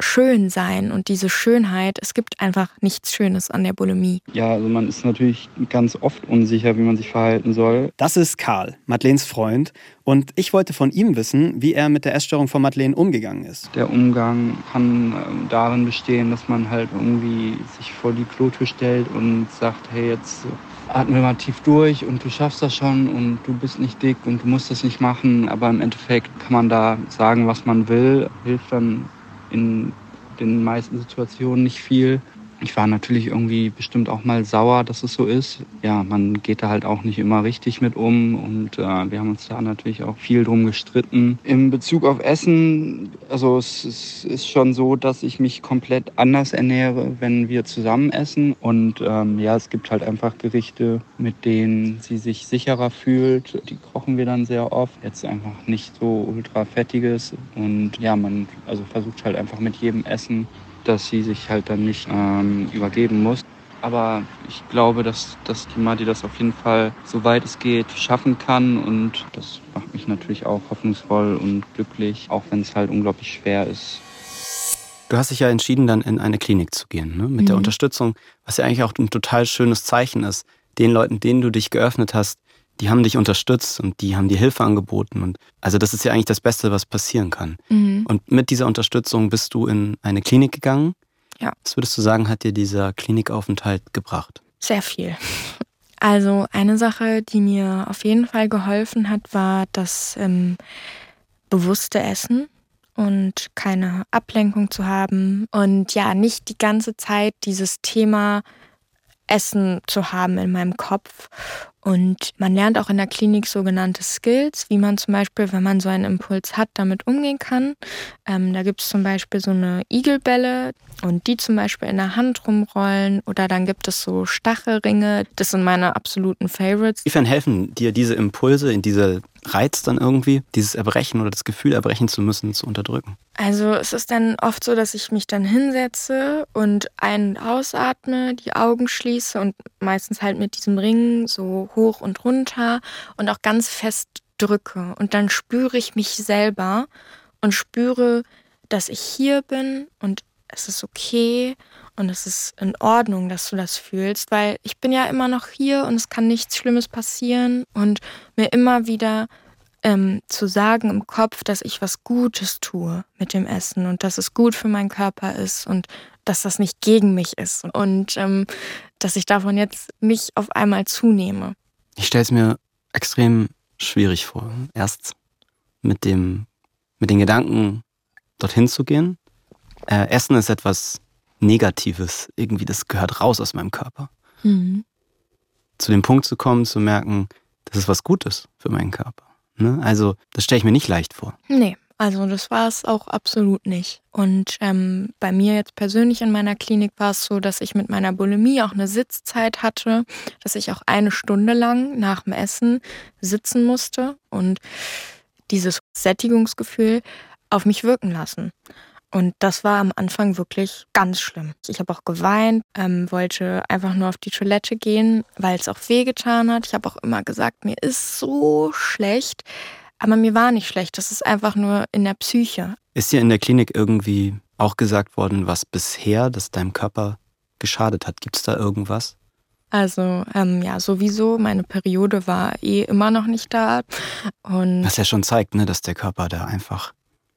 schön 0.04 0.50
sein 0.50 0.92
und 0.92 1.08
diese 1.08 1.28
Schönheit, 1.28 1.96
es 2.00 2.14
gibt 2.14 2.40
einfach 2.40 2.68
nichts 2.80 3.12
Schönes 3.12 3.50
an 3.50 3.64
der 3.64 3.72
Bulimie. 3.72 4.20
Ja, 4.32 4.52
also 4.52 4.68
man 4.68 4.88
ist 4.88 5.04
natürlich 5.04 5.48
ganz 5.70 5.96
oft 6.00 6.28
unsicher, 6.28 6.76
wie 6.76 6.82
man 6.82 6.96
sich 6.96 7.10
verhalten 7.10 7.52
soll. 7.54 7.90
Das 7.96 8.16
ist 8.16 8.38
Karl, 8.38 8.76
Madeleines 8.86 9.24
Freund. 9.24 9.72
Und 10.04 10.32
ich 10.36 10.52
wollte 10.52 10.74
von 10.74 10.90
ihm 10.90 11.16
wissen, 11.16 11.62
wie 11.62 11.72
er 11.72 11.88
mit 11.88 12.04
der 12.04 12.14
Essstörung 12.14 12.46
von 12.46 12.60
Madeleine 12.60 12.94
umgegangen 12.94 13.44
ist. 13.44 13.70
Der 13.74 13.88
Umgang 13.88 14.58
kann 14.70 15.12
äh, 15.12 15.48
darin 15.48 15.86
bestehen, 15.86 16.30
dass 16.30 16.46
man 16.46 16.68
halt 16.68 16.90
irgendwie 16.92 17.56
sich 17.78 17.90
vor 17.90 18.12
die 18.12 18.24
Klotür 18.24 18.66
stellt 18.66 19.08
und 19.14 19.46
sagt, 19.58 19.90
hey, 19.92 20.10
jetzt 20.10 20.44
atmen 20.88 21.14
wir 21.14 21.22
mal 21.22 21.34
tief 21.34 21.60
durch 21.60 22.04
und 22.04 22.22
du 22.22 22.28
schaffst 22.28 22.60
das 22.60 22.74
schon 22.74 23.08
und 23.08 23.38
du 23.46 23.54
bist 23.54 23.78
nicht 23.78 24.02
dick 24.02 24.18
und 24.26 24.42
du 24.42 24.46
musst 24.46 24.70
das 24.70 24.84
nicht 24.84 25.00
machen. 25.00 25.48
Aber 25.48 25.70
im 25.70 25.80
Endeffekt 25.80 26.28
kann 26.40 26.52
man 26.52 26.68
da 26.68 26.98
sagen, 27.08 27.46
was 27.46 27.64
man 27.64 27.88
will, 27.88 28.28
hilft 28.44 28.70
dann 28.70 29.06
in 29.54 29.96
den 30.40 30.64
meisten 30.64 30.98
Situationen 30.98 31.62
nicht 31.62 31.78
viel. 31.80 32.22
Ich 32.64 32.74
war 32.79 32.87
natürlich 32.87 33.27
irgendwie 33.27 33.68
bestimmt 33.68 34.09
auch 34.09 34.24
mal 34.24 34.46
sauer, 34.46 34.85
dass 34.85 35.03
es 35.03 35.12
so 35.12 35.27
ist. 35.27 35.59
Ja, 35.83 36.03
man 36.03 36.42
geht 36.42 36.62
da 36.62 36.70
halt 36.70 36.87
auch 36.87 37.05
nicht 37.05 37.18
immer 37.18 37.44
richtig 37.44 37.83
mit 37.83 37.94
um 37.94 38.42
und 38.42 38.79
äh, 38.79 39.11
wir 39.11 39.18
haben 39.18 39.31
uns 39.31 39.48
da 39.48 39.61
natürlich 39.61 40.03
auch 40.03 40.16
viel 40.16 40.44
drum 40.44 40.64
gestritten. 40.64 41.38
In 41.44 41.70
Bezug 41.70 42.07
auf 42.07 42.20
Essen, 42.20 43.12
also 43.29 43.59
es, 43.59 43.85
es 43.85 44.24
ist 44.24 44.48
schon 44.48 44.72
so, 44.72 44.96
dass 44.96 45.22
ich 45.22 45.38
mich 45.40 45.61
komplett 45.61 46.12
anders 46.16 46.55
ernähre, 46.55 47.16
wenn 47.20 47.50
wir 47.50 47.64
zusammen 47.64 48.11
essen. 48.11 48.55
Und 48.61 49.03
ähm, 49.07 49.38
ja, 49.38 49.57
es 49.57 49.68
gibt 49.68 49.90
halt 49.90 50.03
einfach 50.03 50.38
Gerichte, 50.38 51.00
mit 51.18 51.44
denen 51.44 52.00
sie 52.00 52.16
sich 52.16 52.46
sicherer 52.46 52.88
fühlt. 52.88 53.61
Die 53.68 53.77
kochen 53.77 54.16
wir 54.16 54.24
dann 54.24 54.46
sehr 54.46 54.72
oft. 54.72 55.05
Jetzt 55.05 55.22
einfach 55.27 55.66
nicht 55.66 55.96
so 56.00 56.24
ultra 56.35 56.64
fettiges. 56.64 57.37
Und 57.55 57.98
ja, 57.98 58.16
man 58.16 58.48
also 58.64 58.85
versucht 58.85 59.22
halt 59.27 59.37
einfach 59.37 59.59
mit 59.59 59.77
jedem 59.77 60.03
Essen 60.07 60.48
dass 60.84 61.08
sie 61.08 61.22
sich 61.22 61.48
halt 61.50 61.68
dann 61.70 61.84
nicht 61.84 62.06
ähm, 62.10 62.68
übergeben 62.72 63.22
muss. 63.22 63.40
Aber 63.80 64.22
ich 64.48 64.62
glaube, 64.70 65.02
dass, 65.02 65.36
dass 65.44 65.66
die 65.68 65.80
Madi 65.80 66.04
das 66.06 66.24
auf 66.24 66.36
jeden 66.38 66.54
Fall, 66.54 66.92
soweit 67.04 67.44
es 67.44 67.58
geht, 67.58 67.90
schaffen 67.92 68.38
kann. 68.38 68.78
Und 68.78 69.26
das 69.32 69.60
macht 69.74 69.92
mich 69.92 70.08
natürlich 70.08 70.46
auch 70.46 70.62
hoffnungsvoll 70.70 71.36
und 71.36 71.64
glücklich, 71.74 72.26
auch 72.30 72.42
wenn 72.50 72.62
es 72.62 72.74
halt 72.74 72.90
unglaublich 72.90 73.34
schwer 73.34 73.66
ist. 73.66 74.00
Du 75.10 75.18
hast 75.18 75.30
dich 75.30 75.40
ja 75.40 75.50
entschieden, 75.50 75.86
dann 75.86 76.00
in 76.00 76.18
eine 76.18 76.38
Klinik 76.38 76.74
zu 76.74 76.86
gehen, 76.88 77.18
ne? 77.18 77.28
mit 77.28 77.48
der 77.48 77.56
Mhm. 77.56 77.58
Unterstützung, 77.58 78.14
was 78.46 78.56
ja 78.56 78.64
eigentlich 78.64 78.82
auch 78.82 78.94
ein 78.98 79.10
total 79.10 79.44
schönes 79.44 79.84
Zeichen 79.84 80.24
ist. 80.24 80.46
Den 80.78 80.90
Leuten, 80.90 81.20
denen 81.20 81.40
du 81.42 81.50
dich 81.50 81.68
geöffnet 81.70 82.14
hast, 82.14 82.38
die 82.80 82.90
haben 82.90 83.02
dich 83.02 83.16
unterstützt 83.16 83.80
und 83.80 84.00
die 84.00 84.16
haben 84.16 84.28
dir 84.28 84.38
Hilfe 84.38 84.64
angeboten. 84.64 85.22
Und 85.22 85.38
also 85.60 85.78
das 85.78 85.94
ist 85.94 86.04
ja 86.04 86.12
eigentlich 86.12 86.24
das 86.24 86.40
Beste, 86.40 86.70
was 86.70 86.87
passieren 86.87 87.30
kann. 87.30 87.56
Mhm. 87.68 88.04
Und 88.08 88.30
mit 88.30 88.50
dieser 88.50 88.66
Unterstützung 88.66 89.30
bist 89.30 89.54
du 89.54 89.66
in 89.66 89.96
eine 90.02 90.22
Klinik 90.22 90.52
gegangen. 90.52 90.94
Ja. 91.40 91.52
Was 91.62 91.76
würdest 91.76 91.96
du 91.96 92.02
sagen, 92.02 92.28
hat 92.28 92.42
dir 92.42 92.52
dieser 92.52 92.92
Klinikaufenthalt 92.92 93.92
gebracht? 93.92 94.42
Sehr 94.58 94.82
viel. 94.82 95.16
Also 96.00 96.46
eine 96.52 96.78
Sache, 96.78 97.22
die 97.22 97.40
mir 97.40 97.87
auf 97.88 98.04
jeden 98.04 98.26
Fall 98.26 98.48
geholfen 98.48 99.08
hat, 99.08 99.32
war 99.32 99.64
das 99.72 100.16
ähm, 100.18 100.56
bewusste 101.50 102.00
Essen 102.00 102.48
und 102.94 103.48
keine 103.54 104.04
Ablenkung 104.10 104.70
zu 104.70 104.87
haben 104.87 105.46
und 105.50 105.94
ja, 105.94 106.14
nicht 106.14 106.48
die 106.48 106.58
ganze 106.58 106.96
Zeit 106.96 107.34
dieses 107.44 107.80
Thema 107.82 108.42
Essen 109.26 109.80
zu 109.87 110.12
haben 110.12 110.38
in 110.38 110.52
meinem 110.52 110.76
Kopf. 110.76 111.28
Und 111.84 112.30
man 112.38 112.54
lernt 112.54 112.78
auch 112.78 112.88
in 112.88 112.96
der 112.96 113.06
Klinik 113.06 113.46
sogenannte 113.46 114.02
Skills, 114.02 114.66
wie 114.70 114.78
man 114.78 114.96
zum 114.96 115.12
Beispiel, 115.12 115.52
wenn 115.52 115.62
man 115.62 115.80
so 115.80 115.90
einen 115.90 116.04
Impuls 116.04 116.56
hat, 116.56 116.70
damit 116.72 117.06
umgehen 117.06 117.38
kann. 117.38 117.74
Ähm, 118.26 118.54
da 118.54 118.62
gibt 118.62 118.80
es 118.80 118.88
zum 118.88 119.02
Beispiel 119.02 119.40
so 119.40 119.50
eine 119.50 119.82
Igelbälle 119.92 120.72
und 121.02 121.26
die 121.26 121.37
zum 121.37 121.57
Beispiel 121.57 121.88
in 121.88 121.96
der 121.96 122.16
Hand 122.16 122.46
rumrollen. 122.46 123.20
Oder 123.26 123.48
dann 123.48 123.66
gibt 123.66 123.88
es 123.88 124.02
so 124.02 124.26
Stachelringe. 124.26 125.24
Das 125.37 125.50
sind 125.50 125.64
meine 125.64 125.96
absoluten 125.96 126.48
Favorites. 126.48 127.02
Inwiefern 127.02 127.24
helfen 127.24 127.74
dir 127.74 127.92
diese 127.92 128.14
Impulse, 128.14 128.72
in 128.72 128.83
diese 128.83 129.22
Reiz 129.46 129.83
dann 129.83 129.98
irgendwie, 129.98 130.42
dieses 130.54 130.74
Erbrechen 130.74 131.20
oder 131.20 131.30
das 131.30 131.44
Gefühl, 131.44 131.74
erbrechen 131.74 132.09
zu 132.09 132.22
müssen, 132.22 132.54
zu 132.54 132.66
unterdrücken? 132.66 133.16
Also 133.35 133.74
es 133.74 133.92
ist 133.92 134.11
dann 134.11 134.37
oft 134.40 134.64
so, 134.64 134.74
dass 134.74 134.94
ich 134.94 135.12
mich 135.12 135.26
dann 135.26 135.44
hinsetze 135.44 136.46
und 136.52 136.87
ein- 136.96 137.24
und 137.24 137.38
ausatme, 137.38 138.35
die 138.35 138.54
Augen 138.54 138.88
schließe 138.88 139.40
und 139.40 139.54
meistens 139.80 140.22
halt 140.22 140.38
mit 140.38 140.57
diesem 140.57 140.78
Ring 140.78 141.26
so 141.26 141.68
hoch 141.74 142.00
und 142.00 142.24
runter 142.24 142.80
und 143.16 143.28
auch 143.28 143.42
ganz 143.42 143.68
fest 143.68 144.09
drücke. 144.38 144.94
Und 144.98 145.14
dann 145.14 145.28
spüre 145.28 145.76
ich 145.76 145.94
mich 145.94 146.11
selber 146.11 146.87
und 147.40 147.52
spüre, 147.52 148.22
dass 148.68 148.88
ich 148.88 149.00
hier 149.00 149.42
bin 149.42 149.87
und 150.00 150.20
es 150.54 150.68
ist 150.68 150.84
okay 150.84 151.54
und 151.96 152.08
es 152.08 152.26
ist 152.26 152.60
in 152.60 152.74
Ordnung, 152.80 153.28
dass 153.28 153.50
du 153.50 153.56
das 153.56 153.76
fühlst, 153.76 154.30
weil 154.30 154.56
ich 154.62 154.78
bin 154.78 154.92
ja 154.92 155.06
immer 155.06 155.28
noch 155.28 155.48
hier 155.48 155.84
und 155.84 155.94
es 155.94 156.08
kann 156.08 156.26
nichts 156.26 156.56
Schlimmes 156.56 156.88
passieren 156.88 157.64
und 157.74 158.00
mir 158.36 158.52
immer 158.52 158.86
wieder 158.86 159.26
ähm, 159.82 160.20
zu 160.28 160.48
sagen 160.48 160.90
im 160.90 161.06
Kopf, 161.06 161.44
dass 161.44 161.60
ich 161.62 161.82
was 161.82 162.02
Gutes 162.02 162.58
tue 162.60 163.04
mit 163.18 163.34
dem 163.34 163.46
Essen 163.46 163.86
und 163.86 164.02
dass 164.02 164.18
es 164.18 164.34
gut 164.34 164.54
für 164.54 164.68
meinen 164.68 164.88
Körper 164.88 165.34
ist 165.36 165.66
und 165.66 165.86
dass 166.24 166.42
das 166.42 166.58
nicht 166.58 166.80
gegen 166.80 167.14
mich 167.14 167.36
ist 167.36 167.64
und 167.74 168.16
ähm, 168.16 168.46
dass 168.98 169.16
ich 169.16 169.26
davon 169.26 169.58
jetzt 169.58 169.90
nicht 170.00 170.36
auf 170.36 170.50
einmal 170.52 170.86
zunehme. 170.86 171.54
Ich 171.96 172.06
stelle 172.06 172.22
es 172.22 172.30
mir 172.30 172.58
extrem 172.92 173.48
schwierig 173.76 174.24
vor. 174.24 174.50
Erst 174.72 175.12
mit 175.82 176.04
dem, 176.04 176.46
mit 176.98 177.10
den 177.10 177.18
Gedanken, 177.18 177.82
dorthin 178.38 178.68
zu 178.68 178.84
gehen. 178.84 179.18
Äh, 179.86 180.08
Essen 180.08 180.36
ist 180.36 180.50
etwas 180.50 181.00
Negatives. 181.40 182.28
Irgendwie, 182.36 182.64
das 182.64 182.88
gehört 182.88 183.20
raus 183.20 183.40
aus 183.40 183.54
meinem 183.54 183.70
Körper. 183.70 184.10
Mhm. 184.42 184.84
Zu 185.78 185.92
dem 185.92 186.02
Punkt 186.02 186.24
zu 186.24 186.36
kommen, 186.36 186.64
zu 186.64 186.80
merken, 186.80 187.28
das 187.64 187.78
ist 187.78 187.88
was 187.88 188.04
Gutes 188.04 188.48
für 188.58 188.70
meinen 188.70 188.90
Körper. 188.90 189.24
Ne? 189.56 189.80
Also, 189.82 190.14
das 190.32 190.44
stelle 190.44 190.58
ich 190.58 190.64
mir 190.64 190.72
nicht 190.72 190.88
leicht 190.88 191.14
vor. 191.14 191.38
Nee, 191.48 191.76
also 191.96 192.26
das 192.26 192.50
war 192.50 192.66
es 192.66 192.85
auch 192.85 193.06
absolut 193.06 193.66
nicht. 193.66 194.02
Und 194.10 194.56
ähm, 194.60 195.10
bei 195.20 195.30
mir 195.30 195.54
jetzt 195.54 195.76
persönlich 195.76 196.22
in 196.22 196.32
meiner 196.32 196.56
Klinik 196.56 196.92
war 196.96 197.12
es 197.12 197.24
so, 197.24 197.38
dass 197.38 197.60
ich 197.60 197.74
mit 197.74 197.88
meiner 197.88 198.12
Bulimie 198.12 198.62
auch 198.62 198.72
eine 198.72 198.88
Sitzzeit 198.88 199.62
hatte, 199.62 200.04
dass 200.42 200.56
ich 200.56 200.72
auch 200.72 200.82
eine 200.87 201.10
Stunde 201.10 201.52
lang 201.52 201.98
nach 201.98 202.22
dem 202.22 202.32
Essen 202.32 202.80
sitzen 203.20 203.64
musste 203.64 204.16
und 204.28 204.58
dieses 205.50 205.78
Sättigungsgefühl 205.92 207.02
auf 207.50 207.64
mich 207.64 207.85
wirken 207.85 208.10
lassen. 208.10 208.50
Und 209.15 209.33
das 209.38 209.62
war 209.62 209.79
am 209.79 209.92
Anfang 209.94 210.38
wirklich 210.38 210.87
ganz 210.92 211.21
schlimm. 211.21 211.52
Ich 211.69 211.79
habe 211.79 211.92
auch 211.92 212.04
geweint, 212.04 212.65
ähm, 212.77 213.10
wollte 213.12 213.62
einfach 213.69 213.94
nur 213.94 214.08
auf 214.08 214.17
die 214.17 214.31
Toilette 214.31 214.75
gehen, 214.75 215.25
weil 215.37 215.56
es 215.56 215.69
auch 215.69 215.79
wehgetan 215.87 216.50
hat. 216.50 216.67
Ich 216.67 216.75
habe 216.75 216.88
auch 216.88 216.96
immer 216.96 217.23
gesagt, 217.23 217.65
mir 217.65 217.77
ist 217.81 218.19
so 218.19 218.73
schlecht. 218.73 219.42
Aber 220.00 220.17
mir 220.17 220.35
war 220.35 220.50
nicht 220.50 220.67
schlecht. 220.67 220.98
Das 220.98 221.12
ist 221.12 221.25
einfach 221.25 221.54
nur 221.54 221.85
in 221.92 222.02
der 222.02 222.15
Psyche. 222.15 222.75
Ist 222.92 223.12
dir 223.12 223.21
in 223.21 223.29
der 223.29 223.38
Klinik 223.38 223.71
irgendwie 223.77 224.35
auch 224.58 224.77
gesagt 224.77 225.17
worden, 225.17 225.46
was 225.46 225.65
bisher 225.65 226.29
das 226.29 226.50
deinem 226.50 226.73
Körper 226.73 227.19
geschadet 227.60 228.08
hat. 228.08 228.21
Gibt 228.21 228.37
es 228.37 228.42
da 228.42 228.56
irgendwas? 228.56 229.17
Also 229.71 230.25
ähm, 230.35 230.60
ja, 230.60 230.81
sowieso, 230.81 231.38
meine 231.38 231.62
Periode 231.62 232.27
war 232.27 232.60
eh 232.62 232.83
immer 232.83 233.12
noch 233.12 233.27
nicht 233.27 233.54
da. 233.54 233.83
Und 234.42 234.85
Was 234.85 234.96
ja 234.96 235.04
schon 235.04 235.23
zeigt, 235.23 235.54
ne, 235.54 235.67
dass 235.67 235.83
der 235.83 235.94
Körper 235.94 236.29
da 236.29 236.46
einfach 236.46 236.92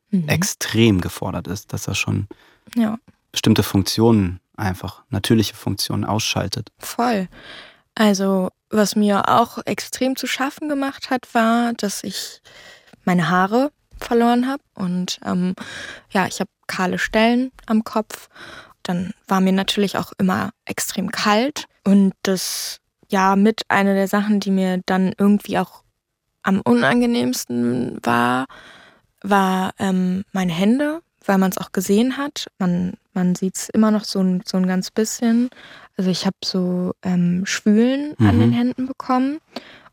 Mhm. 0.10 0.28
extrem 0.30 1.02
gefordert 1.02 1.48
ist, 1.48 1.74
dass 1.74 1.88
er 1.88 1.96
schon 1.96 2.28
ja, 2.76 2.98
bestimmte 3.32 3.64
Funktionen 3.64 4.40
einfach, 4.56 5.04
natürliche 5.10 5.56
Funktionen 5.56 6.06
ausschaltet. 6.06 6.70
voll. 6.80 7.28
Also 7.96 8.50
was 8.70 8.96
mir 8.96 9.28
auch 9.28 9.58
extrem 9.66 10.16
zu 10.16 10.28
schaffen 10.28 10.70
gemacht 10.70 11.10
hat, 11.10 11.34
war, 11.34 11.74
dass 11.74 12.04
ich 12.04 12.42
meine 13.06 13.30
Haare 13.30 13.72
verloren 14.00 14.48
habe 14.48 14.62
und 14.76 15.20
ähm, 15.26 15.56
ja, 16.12 16.28
ich 16.28 16.40
habe 16.40 16.50
kahle 16.68 17.00
Stellen 17.00 17.52
am 17.66 17.84
Kopf. 17.84 18.30
Dann 18.84 19.14
war 19.28 19.42
mir 19.42 19.54
natürlich 19.54 19.98
auch 19.98 20.12
immer 20.18 20.52
extrem 20.66 21.12
kalt 21.12 21.66
und 21.84 22.14
das 22.24 22.80
ja 23.10 23.36
mit 23.36 23.62
einer 23.70 23.94
der 23.94 24.08
Sachen, 24.08 24.40
die 24.40 24.52
mir 24.52 24.82
dann 24.86 25.14
irgendwie 25.18 25.58
auch 25.58 25.84
am 26.44 26.62
unangenehmsten 26.62 28.00
war, 28.04 28.46
war 29.22 29.74
ähm, 29.80 30.24
meine 30.32 30.54
Hände, 30.54 31.02
weil 31.26 31.38
man 31.38 31.52
es 31.52 31.58
auch 31.58 31.72
gesehen 31.72 32.18
hat. 32.18 32.48
Man, 32.60 32.94
man 33.14 33.36
sieht 33.36 33.56
es 33.56 33.70
immer 33.70 33.92
noch 33.92 34.04
so 34.04 34.22
ein, 34.22 34.42
so 34.46 34.58
ein 34.58 34.68
ganz 34.68 34.92
bisschen. 34.92 35.50
Also 35.98 36.10
ich 36.10 36.26
habe 36.26 36.38
so 36.44 36.94
ähm, 37.04 37.46
Schwülen 37.46 38.16
an 38.20 38.38
Mhm. 38.38 38.40
den 38.42 38.52
Händen 38.54 38.86
bekommen 38.88 39.40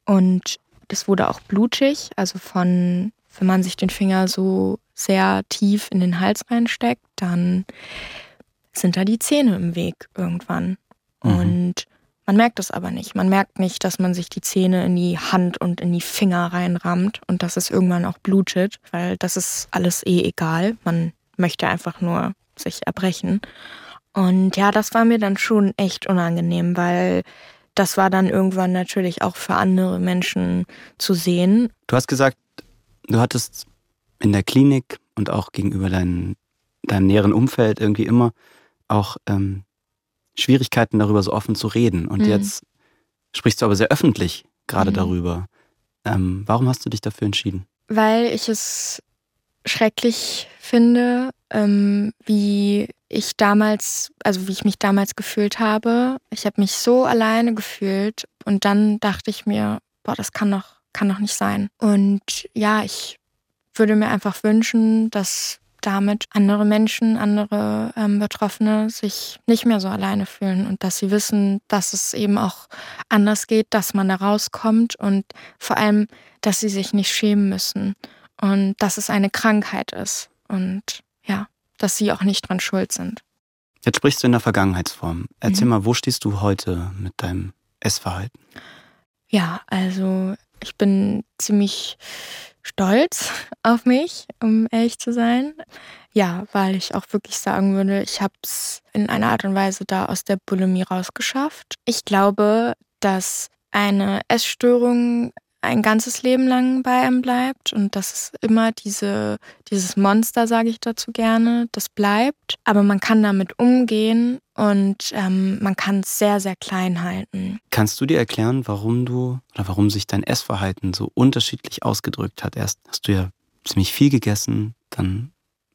und 0.05 0.57
das 0.89 1.09
wurde 1.09 1.29
auch 1.29 1.41
blutig. 1.41 2.11
Also 2.17 2.39
von, 2.39 3.13
wenn 3.39 3.47
man 3.47 3.63
sich 3.63 3.77
den 3.77 3.91
Finger 3.91 4.29
so 4.29 4.79
sehr 4.95 5.43
tief 5.49 5.89
in 5.91 6.01
den 6.01 6.21
Hals 6.21 6.43
reinsteckt, 6.51 7.03
dann 7.17 7.65
sind 8.73 8.97
da 8.97 9.05
die 9.05 9.19
Zähne 9.19 9.57
im 9.57 9.75
Weg 9.75 9.95
irgendwann. 10.17 10.77
Mhm. 11.23 11.37
Und 11.37 11.75
man 12.27 12.37
merkt 12.37 12.59
es 12.59 12.71
aber 12.71 12.91
nicht. 12.91 13.15
Man 13.15 13.29
merkt 13.29 13.59
nicht, 13.59 13.85
dass 13.85 13.99
man 13.99 14.15
sich 14.15 14.29
die 14.29 14.41
Zähne 14.41 14.87
in 14.87 14.97
die 14.97 15.19
Hand 15.19 15.61
und 15.61 15.81
in 15.81 15.93
die 15.93 16.01
Finger 16.01 16.53
reinrammt 16.53 17.21
und 17.27 17.43
dass 17.43 17.57
es 17.57 17.71
irgendwann 17.71 18.05
auch 18.05 18.19
blutet, 18.19 18.81
weil 18.93 19.17
das 19.19 19.37
ist 19.37 19.69
alles 19.71 20.05
eh 20.07 20.23
egal. 20.23 20.77
Man 20.85 21.13
möchte 21.37 21.69
einfach 21.69 22.01
nur 22.01 22.33
sich 22.57 22.81
erbrechen. 22.87 23.41
Und 24.13 24.57
ja, 24.57 24.71
das 24.71 24.95
war 24.95 25.05
mir 25.05 25.19
dann 25.19 25.37
schon 25.37 25.73
echt 25.77 26.07
unangenehm, 26.07 26.77
weil 26.77 27.23
das 27.75 27.97
war 27.97 28.09
dann 28.09 28.29
irgendwann 28.29 28.73
natürlich 28.73 29.23
auch 29.23 29.37
für 29.37 29.55
andere 29.55 29.99
Menschen 29.99 30.65
zu 30.99 31.15
sehen. 31.15 31.73
Du 31.89 31.97
hast 31.97 32.07
gesagt, 32.07 32.39
du 33.09 33.19
hattest 33.19 33.67
in 34.21 34.33
der 34.33 34.45
Klinik 34.45 34.99
und 35.17 35.31
auch 35.31 35.53
gegenüber 35.53 35.91
dein, 35.91 36.37
deinem 36.85 37.07
näheren 37.07 37.33
Umfeld 37.33 37.81
irgendwie 37.81 38.07
immer 38.07 38.33
auch 38.87 39.17
ähm, 39.27 39.65
Schwierigkeiten 40.39 40.99
darüber 40.99 41.23
so 41.23 41.33
offen 41.33 41.55
zu 41.55 41.69
reden. 41.69 42.07
Und 42.07 42.21
Mhm. 42.21 42.29
jetzt 42.29 42.63
sprichst 43.37 43.61
du 43.63 43.67
aber 43.67 43.77
sehr 43.77 43.89
öffentlich 43.89 44.45
gerade 44.67 44.91
Mhm. 44.91 44.95
darüber. 44.95 45.47
Ähm, 46.05 46.43
warum 46.47 46.69
hast 46.69 46.85
du 46.85 46.91
dich 46.91 47.01
dafür 47.01 47.27
entschieden? 47.27 47.67
weil 47.89 48.27
ich 48.27 48.49
es 48.49 49.03
schrecklich 49.67 50.49
finde, 50.59 51.31
ähm, 51.51 52.13
wie 52.25 52.89
ich 53.09 53.37
damals, 53.37 54.11
also 54.25 54.49
wie 54.49 54.53
ich 54.53 54.65
mich 54.65 54.79
damals 54.79 55.17
gefühlt 55.17 55.59
habe. 55.59 56.17
Ich 56.31 56.47
habe 56.47 56.61
mich 56.61 56.73
so 56.73 57.05
alleine 57.05 57.55
gefühlt 57.55 58.25
und 58.45 58.65
dann 58.65 58.99
dachte 59.01 59.31
ich 59.31 59.47
mir, 59.47 59.79
boah, 60.03 60.15
das 60.15 60.33
kann 60.33 60.51
doch, 60.51 60.81
kann 60.93 61.09
doch 61.09 61.19
nicht 61.19 61.35
sein. 61.35 61.69
Und 61.79 62.49
ja, 62.55 62.83
ich 62.85 63.19
würde 63.75 63.97
mir 63.97 64.09
einfach 64.09 64.43
wünschen, 64.43 65.11
dass 65.11 65.61
damit 65.87 66.25
andere 66.31 66.65
Menschen, 66.65 67.17
andere 67.17 67.93
ähm, 67.97 68.19
Betroffene 68.19 68.89
sich 68.91 69.39
nicht 69.47 69.67
mehr 69.67 69.81
so 69.81 69.89
alleine 69.89 70.27
fühlen 70.27 70.67
und 70.67 70.83
dass 70.83 70.99
sie 70.99 71.11
wissen, 71.11 71.61
dass 71.69 71.93
es 71.93 72.15
eben 72.15 72.39
auch 72.39 72.69
anders 73.09 73.47
geht, 73.47 73.67
dass 73.71 73.95
man 73.95 74.09
da 74.09 74.17
rauskommt 74.17 74.97
und 74.97 75.25
vor 75.59 75.77
allem, 75.77 76.07
dass 76.41 76.61
sie 76.61 76.69
sich 76.69 76.93
nicht 76.93 77.11
schämen 77.13 77.49
müssen 77.49 77.95
und 78.41 78.75
dass 78.79 78.97
es 78.99 79.11
eine 79.11 79.31
Krankheit 79.31 79.93
ist 79.93 80.31
und 80.49 80.83
ja, 81.25 81.49
dass 81.79 81.97
sie 81.97 82.13
auch 82.13 82.23
nicht 82.23 82.49
dran 82.49 82.61
schuld 82.61 82.93
sind. 82.93 83.21
Jetzt 83.85 83.97
sprichst 83.97 84.23
du 84.23 84.27
in 84.27 84.33
der 84.33 84.41
Vergangenheitsform. 84.41 85.27
Erzähl 85.41 85.65
Mhm. 85.67 85.71
mal, 85.71 85.85
wo 85.85 85.93
stehst 85.93 86.25
du 86.25 86.41
heute 86.41 86.91
mit 86.99 87.13
deinem 87.19 87.53
Essverhalten? 87.81 88.41
Ja, 89.29 89.61
also 89.67 90.35
ich 90.63 90.77
bin 90.77 91.25
ziemlich 91.39 91.99
stolz 92.65 93.31
auf 93.63 93.85
mich, 93.87 94.27
um 94.43 94.67
ehrlich 94.71 94.99
zu 94.99 95.13
sein. 95.13 95.55
Ja, 96.13 96.45
weil 96.53 96.77
ich 96.77 96.95
auch 96.95 97.05
wirklich 97.11 97.39
sagen 97.39 97.75
würde, 97.75 98.03
ich 98.03 98.21
habe 98.21 98.35
es 98.43 98.81
in 98.93 99.09
einer 99.09 99.29
Art 99.31 99.45
und 99.45 99.55
Weise 99.55 99.85
da 99.87 100.07
aus 100.07 100.25
der 100.25 100.39
Bulimie 100.47 100.83
rausgeschafft. 100.83 101.75
Ich 101.85 102.05
glaube, 102.05 102.75
dass 103.01 103.49
eine 103.71 104.21
Essstörung 104.29 105.33
ein 105.65 105.83
ganzes 105.83 106.23
Leben 106.23 106.47
lang 106.47 106.83
bei 106.83 107.03
einem 107.03 107.23
bleibt 107.23 107.73
und 107.73 107.97
dass 107.97 108.13
es 108.13 108.33
immer 108.41 108.73
diese, 108.73 109.39
dieses 109.69 109.97
Monster, 109.97 110.47
sage 110.47 110.69
ich 110.69 110.81
dazu 110.81 111.13
gerne, 111.13 111.69
das 111.73 111.89
bleibt. 111.89 112.57
Aber 112.65 112.83
man 112.83 113.01
kann 113.01 113.23
damit 113.23 113.59
umgehen 113.59 114.39
und 114.55 115.13
ähm, 115.13 115.59
man 115.63 115.77
kann 115.77 116.01
es 116.01 116.19
sehr, 116.19 116.41
sehr 116.41 116.57
klein 116.57 117.03
halten. 117.03 117.59
Kannst 117.71 118.01
du 118.01 118.07
dir 118.07 118.19
erklären, 118.19 118.67
warum 118.67 119.05
du 119.07 119.41
oder 119.55 119.69
warum 119.69 119.91
sich 119.91 120.07
dein 120.07 120.23
Essverhalten 120.23 120.95
so 120.95 121.11
unterschiedlich 121.15 121.83
ausgedrückt 121.83 122.45
hat? 122.45 122.57
Erst 122.57 122.79
hast 122.89 123.09
du 123.09 123.13
ja 123.13 123.31
ziemlich 123.65 123.93
viel 123.93 124.11
gegessen, 124.11 124.75
dann 124.91 125.33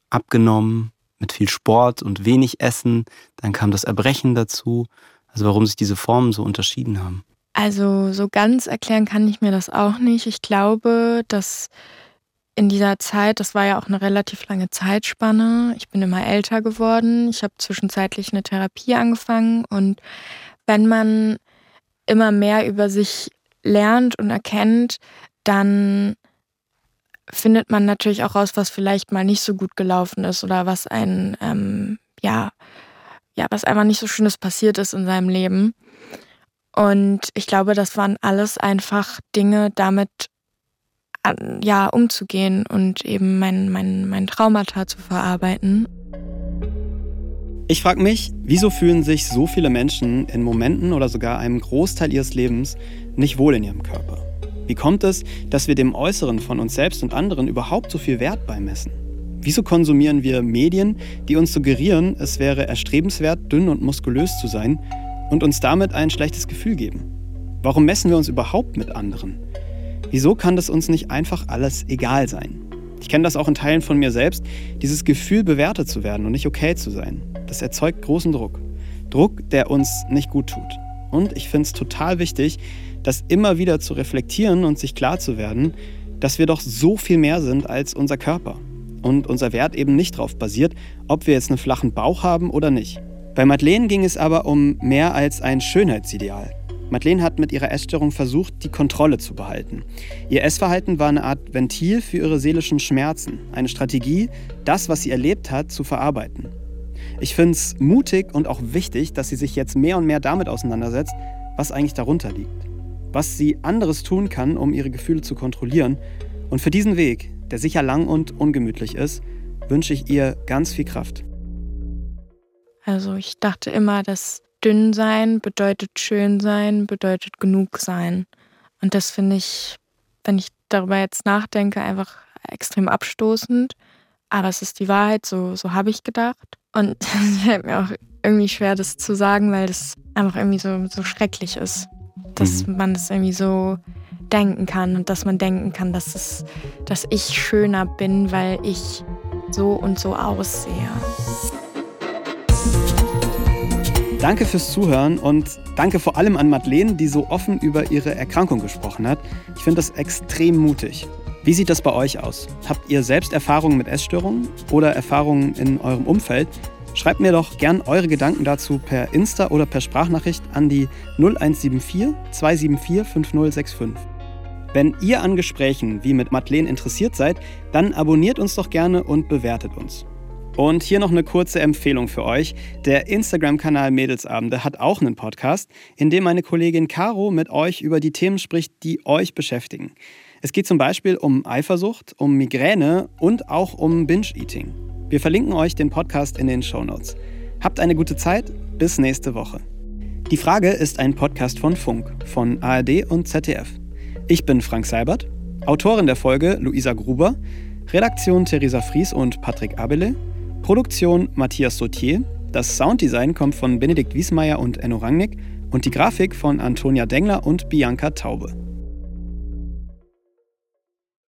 abgenommen 0.10 0.92
mit 1.20 1.34
viel 1.34 1.50
Sport 1.50 2.02
und 2.02 2.26
wenig 2.26 2.62
Essen, 2.62 3.06
dann 3.36 3.52
kam 3.52 3.72
das 3.72 3.84
Erbrechen 3.84 4.36
dazu. 4.36 4.86
Also 5.28 5.46
warum 5.46 5.66
sich 5.66 5.76
diese 5.76 5.96
Formen 5.96 6.32
so 6.32 6.44
unterschieden 6.44 7.04
haben. 7.04 7.24
Also 7.54 8.14
so 8.14 8.28
ganz 8.30 8.68
erklären 8.68 9.06
kann 9.06 9.28
ich 9.28 9.42
mir 9.42 9.52
das 9.52 9.70
auch 9.70 9.98
nicht. 9.98 10.28
Ich 10.28 10.42
glaube, 10.42 11.24
dass 11.28 11.68
in 12.56 12.70
dieser 12.70 13.00
Zeit, 13.00 13.40
das 13.40 13.56
war 13.56 13.66
ja 13.66 13.80
auch 13.80 13.88
eine 13.88 14.02
relativ 14.02 14.46
lange 14.48 14.70
Zeitspanne, 14.70 15.74
ich 15.78 15.88
bin 15.90 16.02
immer 16.02 16.26
älter 16.26 16.62
geworden, 16.62 17.30
ich 17.30 17.42
habe 17.42 17.54
zwischenzeitlich 17.58 18.34
eine 18.34 18.44
Therapie 18.44 18.96
angefangen 18.96 19.64
und 19.70 20.02
wenn 20.68 20.86
man 20.86 21.38
immer 22.06 22.32
mehr 22.32 22.68
über 22.68 22.90
sich 22.90 23.30
lernt 23.64 24.20
und 24.20 24.30
erkennt, 24.30 24.98
dann 25.44 26.16
findet 27.32 27.70
man 27.70 27.86
natürlich 27.86 28.24
auch 28.24 28.36
raus, 28.36 28.52
was 28.56 28.70
vielleicht 28.70 29.12
mal 29.12 29.24
nicht 29.24 29.42
so 29.42 29.56
gut 29.56 29.76
gelaufen 29.76 30.24
ist 30.24 30.44
oder 30.44 30.66
was 30.66 30.86
ein, 30.86 31.38
ähm, 31.42 32.00
ja, 32.22 32.50
ja, 33.36 33.48
was 33.50 33.64
einfach 33.64 33.84
nicht 33.84 34.00
so 34.00 34.08
Schönes 34.08 34.38
passiert 34.38 34.78
ist 34.80 34.94
in 34.94 35.06
seinem 35.06 35.30
Leben. 35.30 35.74
Und 36.76 37.30
ich 37.34 37.48
glaube, 37.48 37.74
das 37.74 37.98
waren 37.98 38.18
alles 38.22 38.58
einfach 38.58 39.20
Dinge, 39.36 39.70
damit 39.76 40.10
ja, 41.64 41.88
umzugehen 41.88 42.66
und 42.68 43.04
eben 43.06 43.40
mein, 43.40 43.70
mein, 43.70 44.08
mein 44.08 44.28
Traumata 44.28 44.88
zu 44.88 44.98
verarbeiten. 44.98 45.88
Ich 47.68 47.82
frage 47.84 48.02
mich, 48.02 48.32
wieso 48.42 48.70
fühlen 48.70 49.04
sich 49.04 49.28
so 49.28 49.46
viele 49.46 49.70
Menschen 49.70 50.28
in 50.28 50.42
Momenten 50.42 50.92
oder 50.92 51.08
sogar 51.08 51.38
einem 51.38 51.60
Großteil 51.60 52.12
ihres 52.12 52.34
Lebens 52.34 52.78
nicht 53.16 53.38
wohl 53.38 53.54
in 53.54 53.64
ihrem 53.64 53.84
Körper? 53.84 54.18
Wie 54.66 54.76
kommt 54.76 55.04
es, 55.04 55.24
dass 55.50 55.68
wir 55.68 55.76
dem 55.76 55.94
Äußeren 55.94 56.40
von 56.40 56.60
uns 56.60 56.76
selbst 56.76 57.04
und 57.04 57.14
anderen 57.14 57.48
überhaupt 57.48 57.92
so 57.92 57.98
viel 57.98 58.20
Wert 58.20 58.48
beimessen? 58.48 58.92
Wieso 59.42 59.64
konsumieren 59.64 60.24
wir 60.24 60.42
Medien, 60.42 60.98
die 61.28 61.36
uns 61.36 61.54
suggerieren, 61.54 62.16
es 62.20 62.40
wäre 62.40 62.68
erstrebenswert, 62.68 63.52
dünn 63.52 63.70
und 63.70 63.82
muskulös 63.82 64.38
zu 64.40 64.48
sein 64.48 64.80
und 65.30 65.44
uns 65.44 65.60
damit 65.60 65.94
ein 65.94 66.10
schlechtes 66.10 66.48
Gefühl 66.48 66.76
geben? 66.76 67.06
Warum 67.62 67.86
messen 67.86 68.10
wir 68.10 68.18
uns 68.18 68.30
überhaupt 68.30 68.78
mit 68.78 68.96
anderen? 68.96 69.38
Wieso 70.12 70.36
kann 70.36 70.56
das 70.56 70.70
uns 70.70 70.90
nicht 70.90 71.12
einfach 71.12 71.46
alles 71.48 71.86
egal 71.88 72.28
sein? 72.28 72.62
Ich 73.02 73.10
kenne 73.10 73.24
das 73.24 73.36
auch 73.36 73.48
in 73.48 73.56
Teilen 73.56 73.82
von 73.82 73.98
mir 73.98 74.12
selbst, 74.12 74.44
dieses 74.82 75.04
Gefühl, 75.04 75.44
bewertet 75.44 75.90
zu 75.90 76.04
werden 76.04 76.26
und 76.26 76.32
nicht 76.32 76.48
okay 76.48 76.76
zu 76.76 76.90
sein. 76.90 77.22
Das 77.48 77.62
erzeugt 77.62 78.02
großen 78.02 78.32
Druck. 78.32 78.60
Druck, 79.10 79.50
der 79.50 79.72
uns 79.72 79.90
nicht 80.10 80.30
gut 80.30 80.48
tut. 80.48 80.80
Und 81.12 81.36
ich 81.36 81.50
finde 81.50 81.64
es 81.64 81.74
total 81.74 82.20
wichtig, 82.20 82.60
das 83.04 83.24
immer 83.28 83.58
wieder 83.58 83.80
zu 83.80 83.94
reflektieren 83.94 84.64
und 84.64 84.78
sich 84.78 84.96
klar 84.96 85.20
zu 85.20 85.38
werden, 85.38 85.74
dass 86.20 86.38
wir 86.38 86.46
doch 86.46 86.60
so 86.60 86.98
viel 86.98 87.18
mehr 87.18 87.42
sind 87.42 87.70
als 87.70 87.94
unser 87.94 88.18
Körper. 88.18 88.58
Und 89.02 89.28
unser 89.28 89.54
Wert 89.54 89.76
eben 89.76 89.96
nicht 89.96 90.16
darauf 90.16 90.36
basiert, 90.36 90.76
ob 91.08 91.26
wir 91.26 91.34
jetzt 91.34 91.50
einen 91.50 91.58
flachen 91.58 91.94
Bauch 91.94 92.24
haben 92.24 92.50
oder 92.50 92.70
nicht. 92.70 93.02
Bei 93.36 93.46
Madeleine 93.46 93.88
ging 93.88 94.04
es 94.04 94.18
aber 94.18 94.46
um 94.46 94.78
mehr 94.82 95.14
als 95.14 95.42
ein 95.42 95.62
Schönheitsideal. 95.62 96.54
Madeleine 96.90 97.22
hat 97.22 97.38
mit 97.38 97.52
ihrer 97.52 97.72
Essstörung 97.72 98.12
versucht, 98.12 98.64
die 98.64 98.70
Kontrolle 98.70 99.20
zu 99.20 99.36
behalten. 99.36 99.84
Ihr 100.30 100.44
Essverhalten 100.44 100.98
war 100.98 101.10
eine 101.10 101.24
Art 101.24 101.54
Ventil 101.54 102.02
für 102.02 102.18
ihre 102.18 102.40
seelischen 102.40 102.80
Schmerzen, 102.80 103.40
eine 103.52 103.70
Strategie, 103.70 104.30
das, 104.66 104.90
was 104.90 105.04
sie 105.04 105.12
erlebt 105.12 105.52
hat, 105.52 105.72
zu 105.72 105.84
verarbeiten. 105.84 106.48
Ich 107.20 107.36
finde 107.36 107.52
es 107.52 107.76
mutig 107.80 108.34
und 108.34 108.48
auch 108.48 108.60
wichtig, 108.62 109.14
dass 109.14 109.30
sie 109.30 109.36
sich 109.36 109.56
jetzt 109.56 109.76
mehr 109.76 109.98
und 109.98 110.06
mehr 110.06 110.20
damit 110.20 110.50
auseinandersetzt, 110.50 111.14
was 111.58 111.72
eigentlich 111.72 111.94
darunter 111.94 112.32
liegt. 112.32 112.50
Was 113.12 113.38
sie 113.38 113.58
anderes 113.62 114.04
tun 114.04 114.30
kann, 114.30 114.58
um 114.58 114.74
ihre 114.74 114.90
Gefühle 114.90 115.22
zu 115.22 115.36
kontrollieren. 115.36 115.98
Und 116.50 116.60
für 116.60 116.72
diesen 116.72 116.98
Weg, 116.98 117.32
der 117.52 117.60
sicher 117.60 117.84
lang 117.84 118.08
und 118.08 118.40
ungemütlich 118.40 118.96
ist, 118.96 119.22
wünsche 119.68 119.94
ich 119.94 120.10
ihr 120.10 120.38
ganz 120.48 120.74
viel 120.74 120.86
Kraft. 120.86 121.24
Also 122.90 123.14
ich 123.14 123.40
dachte 123.40 123.70
immer, 123.70 124.02
dass 124.02 124.42
dünn 124.64 124.94
sein 124.94 125.42
bedeutet 125.42 125.92
schön 126.00 126.40
sein, 126.40 126.88
bedeutet 126.88 127.40
genug 127.40 127.78
sein. 127.78 128.26
Und 128.82 128.96
das 128.96 129.12
finde 129.12 129.36
ich, 129.36 129.76
wenn 130.24 130.40
ich 130.40 130.48
darüber 130.70 130.98
jetzt 130.98 131.24
nachdenke, 131.24 131.82
einfach 131.82 132.16
extrem 132.48 132.90
abstoßend. 132.90 133.74
Aber 134.30 134.48
es 134.48 134.64
ist 134.64 134.80
die 134.80 134.88
Wahrheit, 134.88 135.28
so, 135.28 135.56
so 135.56 135.74
habe 135.74 135.92
ich 135.92 136.04
gedacht. 136.04 136.58
Und 136.74 136.98
es 137.22 137.44
fällt 137.44 137.64
mir 137.64 137.80
auch 137.80 137.92
irgendwie 138.24 138.50
schwer, 138.50 138.74
das 138.74 138.98
zu 138.98 139.16
sagen, 139.16 139.52
weil 139.52 139.68
das 139.68 139.94
einfach 140.16 140.38
irgendwie 140.38 140.60
so, 140.60 140.88
so 140.88 141.04
schrecklich 141.04 141.58
ist. 141.58 141.88
Dass 142.34 142.66
mhm. 142.66 142.78
man 142.78 142.96
das 142.96 143.12
irgendwie 143.12 143.34
so 143.34 143.78
denken 144.32 144.66
kann 144.66 144.96
und 144.96 145.10
dass 145.10 145.26
man 145.26 145.38
denken 145.38 145.74
kann, 145.74 145.94
dass, 145.94 146.16
es, 146.16 146.44
dass 146.86 147.06
ich 147.12 147.22
schöner 147.26 147.86
bin, 147.86 148.32
weil 148.32 148.58
ich 148.64 149.04
so 149.52 149.74
und 149.74 150.00
so 150.00 150.16
aussehe. 150.16 150.90
Danke 154.20 154.46
fürs 154.46 154.74
Zuhören 154.74 155.18
und 155.18 155.62
danke 155.78 155.98
vor 155.98 156.18
allem 156.18 156.36
an 156.36 156.50
Madeleine, 156.50 156.96
die 156.96 157.08
so 157.08 157.30
offen 157.30 157.58
über 157.60 157.90
ihre 157.90 158.16
Erkrankung 158.16 158.60
gesprochen 158.60 159.08
hat. 159.08 159.18
Ich 159.56 159.62
finde 159.62 159.78
das 159.78 159.92
extrem 159.92 160.58
mutig. 160.58 161.08
Wie 161.46 161.54
sieht 161.54 161.70
das 161.70 161.82
bei 161.82 161.94
euch 161.94 162.22
aus? 162.22 162.48
Habt 162.68 162.90
ihr 162.90 163.02
selbst 163.02 163.32
Erfahrungen 163.32 163.78
mit 163.78 163.88
Essstörungen 163.88 164.50
oder 164.72 164.94
Erfahrungen 164.94 165.56
in 165.56 165.80
eurem 165.80 166.06
Umfeld? 166.06 166.50
Schreibt 166.96 167.22
mir 167.22 167.32
doch 167.32 167.58
gern 167.58 167.80
eure 167.80 168.10
Gedanken 168.10 168.44
dazu 168.44 168.78
per 168.78 169.14
Insta 169.14 169.48
oder 169.52 169.66
per 169.66 169.80
Sprachnachricht 169.80 170.44
an 170.54 170.68
die 170.68 170.90
0174 171.18 172.10
274 172.32 173.08
5065. 173.08 173.88
Wenn 174.74 174.98
ihr 175.00 175.22
an 175.24 175.38
Gesprächen 175.38 176.04
wie 176.04 176.14
mit 176.14 176.34
Madeleine 176.34 176.68
interessiert 176.68 177.16
seid, 177.16 177.40
dann 177.72 177.94
abonniert 177.94 178.38
uns 178.38 178.56
doch 178.56 178.70
gerne 178.70 179.02
und 179.02 179.30
bewertet 179.30 179.78
uns. 179.78 180.06
Und 180.60 180.84
hier 180.84 181.00
noch 181.00 181.10
eine 181.10 181.24
kurze 181.24 181.62
Empfehlung 181.62 182.10
für 182.10 182.26
euch. 182.26 182.54
Der 182.84 183.08
Instagram-Kanal 183.08 183.92
Mädelsabende 183.92 184.66
hat 184.66 184.78
auch 184.78 185.00
einen 185.00 185.16
Podcast, 185.16 185.72
in 185.96 186.10
dem 186.10 186.26
meine 186.26 186.42
Kollegin 186.42 186.90
Caro 186.90 187.32
mit 187.32 187.50
euch 187.50 187.80
über 187.80 188.02
die 188.02 188.12
Themen 188.12 188.38
spricht, 188.40 188.74
die 188.84 189.00
euch 189.06 189.34
beschäftigen. 189.34 189.94
Es 190.42 190.52
geht 190.52 190.68
zum 190.68 190.78
Beispiel 190.78 191.16
um 191.16 191.46
Eifersucht, 191.46 192.14
um 192.18 192.34
Migräne 192.34 193.08
und 193.22 193.48
auch 193.48 193.74
um 193.74 194.06
Binge-Eating. 194.06 194.74
Wir 195.08 195.22
verlinken 195.22 195.54
euch 195.54 195.76
den 195.76 195.90
Podcast 195.90 196.38
in 196.38 196.48
den 196.48 196.62
Show 196.62 196.84
Notes. 196.84 197.16
Habt 197.62 197.80
eine 197.80 197.96
gute 197.96 198.18
Zeit, 198.18 198.52
bis 198.78 198.98
nächste 198.98 199.36
Woche. 199.36 199.62
Die 200.30 200.36
Frage 200.36 200.72
ist 200.72 201.00
ein 201.00 201.16
Podcast 201.16 201.58
von 201.60 201.78
Funk, 201.78 202.14
von 202.26 202.62
ARD 202.62 203.06
und 203.10 203.30
ZDF. 203.30 203.70
Ich 204.28 204.46
bin 204.46 204.60
Frank 204.60 204.86
Seibert, 204.86 205.26
Autorin 205.66 206.06
der 206.06 206.18
Folge 206.18 206.58
Luisa 206.60 206.92
Gruber, 206.92 207.38
Redaktion 207.94 208.44
Theresa 208.44 208.82
Fries 208.82 209.14
und 209.14 209.42
Patrick 209.42 209.80
Abele, 209.80 210.16
Produktion 210.70 211.30
Matthias 211.34 211.80
Sautier. 211.80 212.22
Das 212.52 212.78
Sounddesign 212.78 213.34
kommt 213.34 213.56
von 213.56 213.80
Benedikt 213.80 214.14
Wiesmeier 214.14 214.60
und 214.60 214.78
Enno 214.78 214.98
Rangnick 214.98 215.36
und 215.72 215.86
die 215.86 215.90
Grafik 215.90 216.36
von 216.36 216.60
Antonia 216.60 217.08
Dengler 217.08 217.44
und 217.48 217.70
Bianca 217.70 218.12
Taube. 218.12 218.69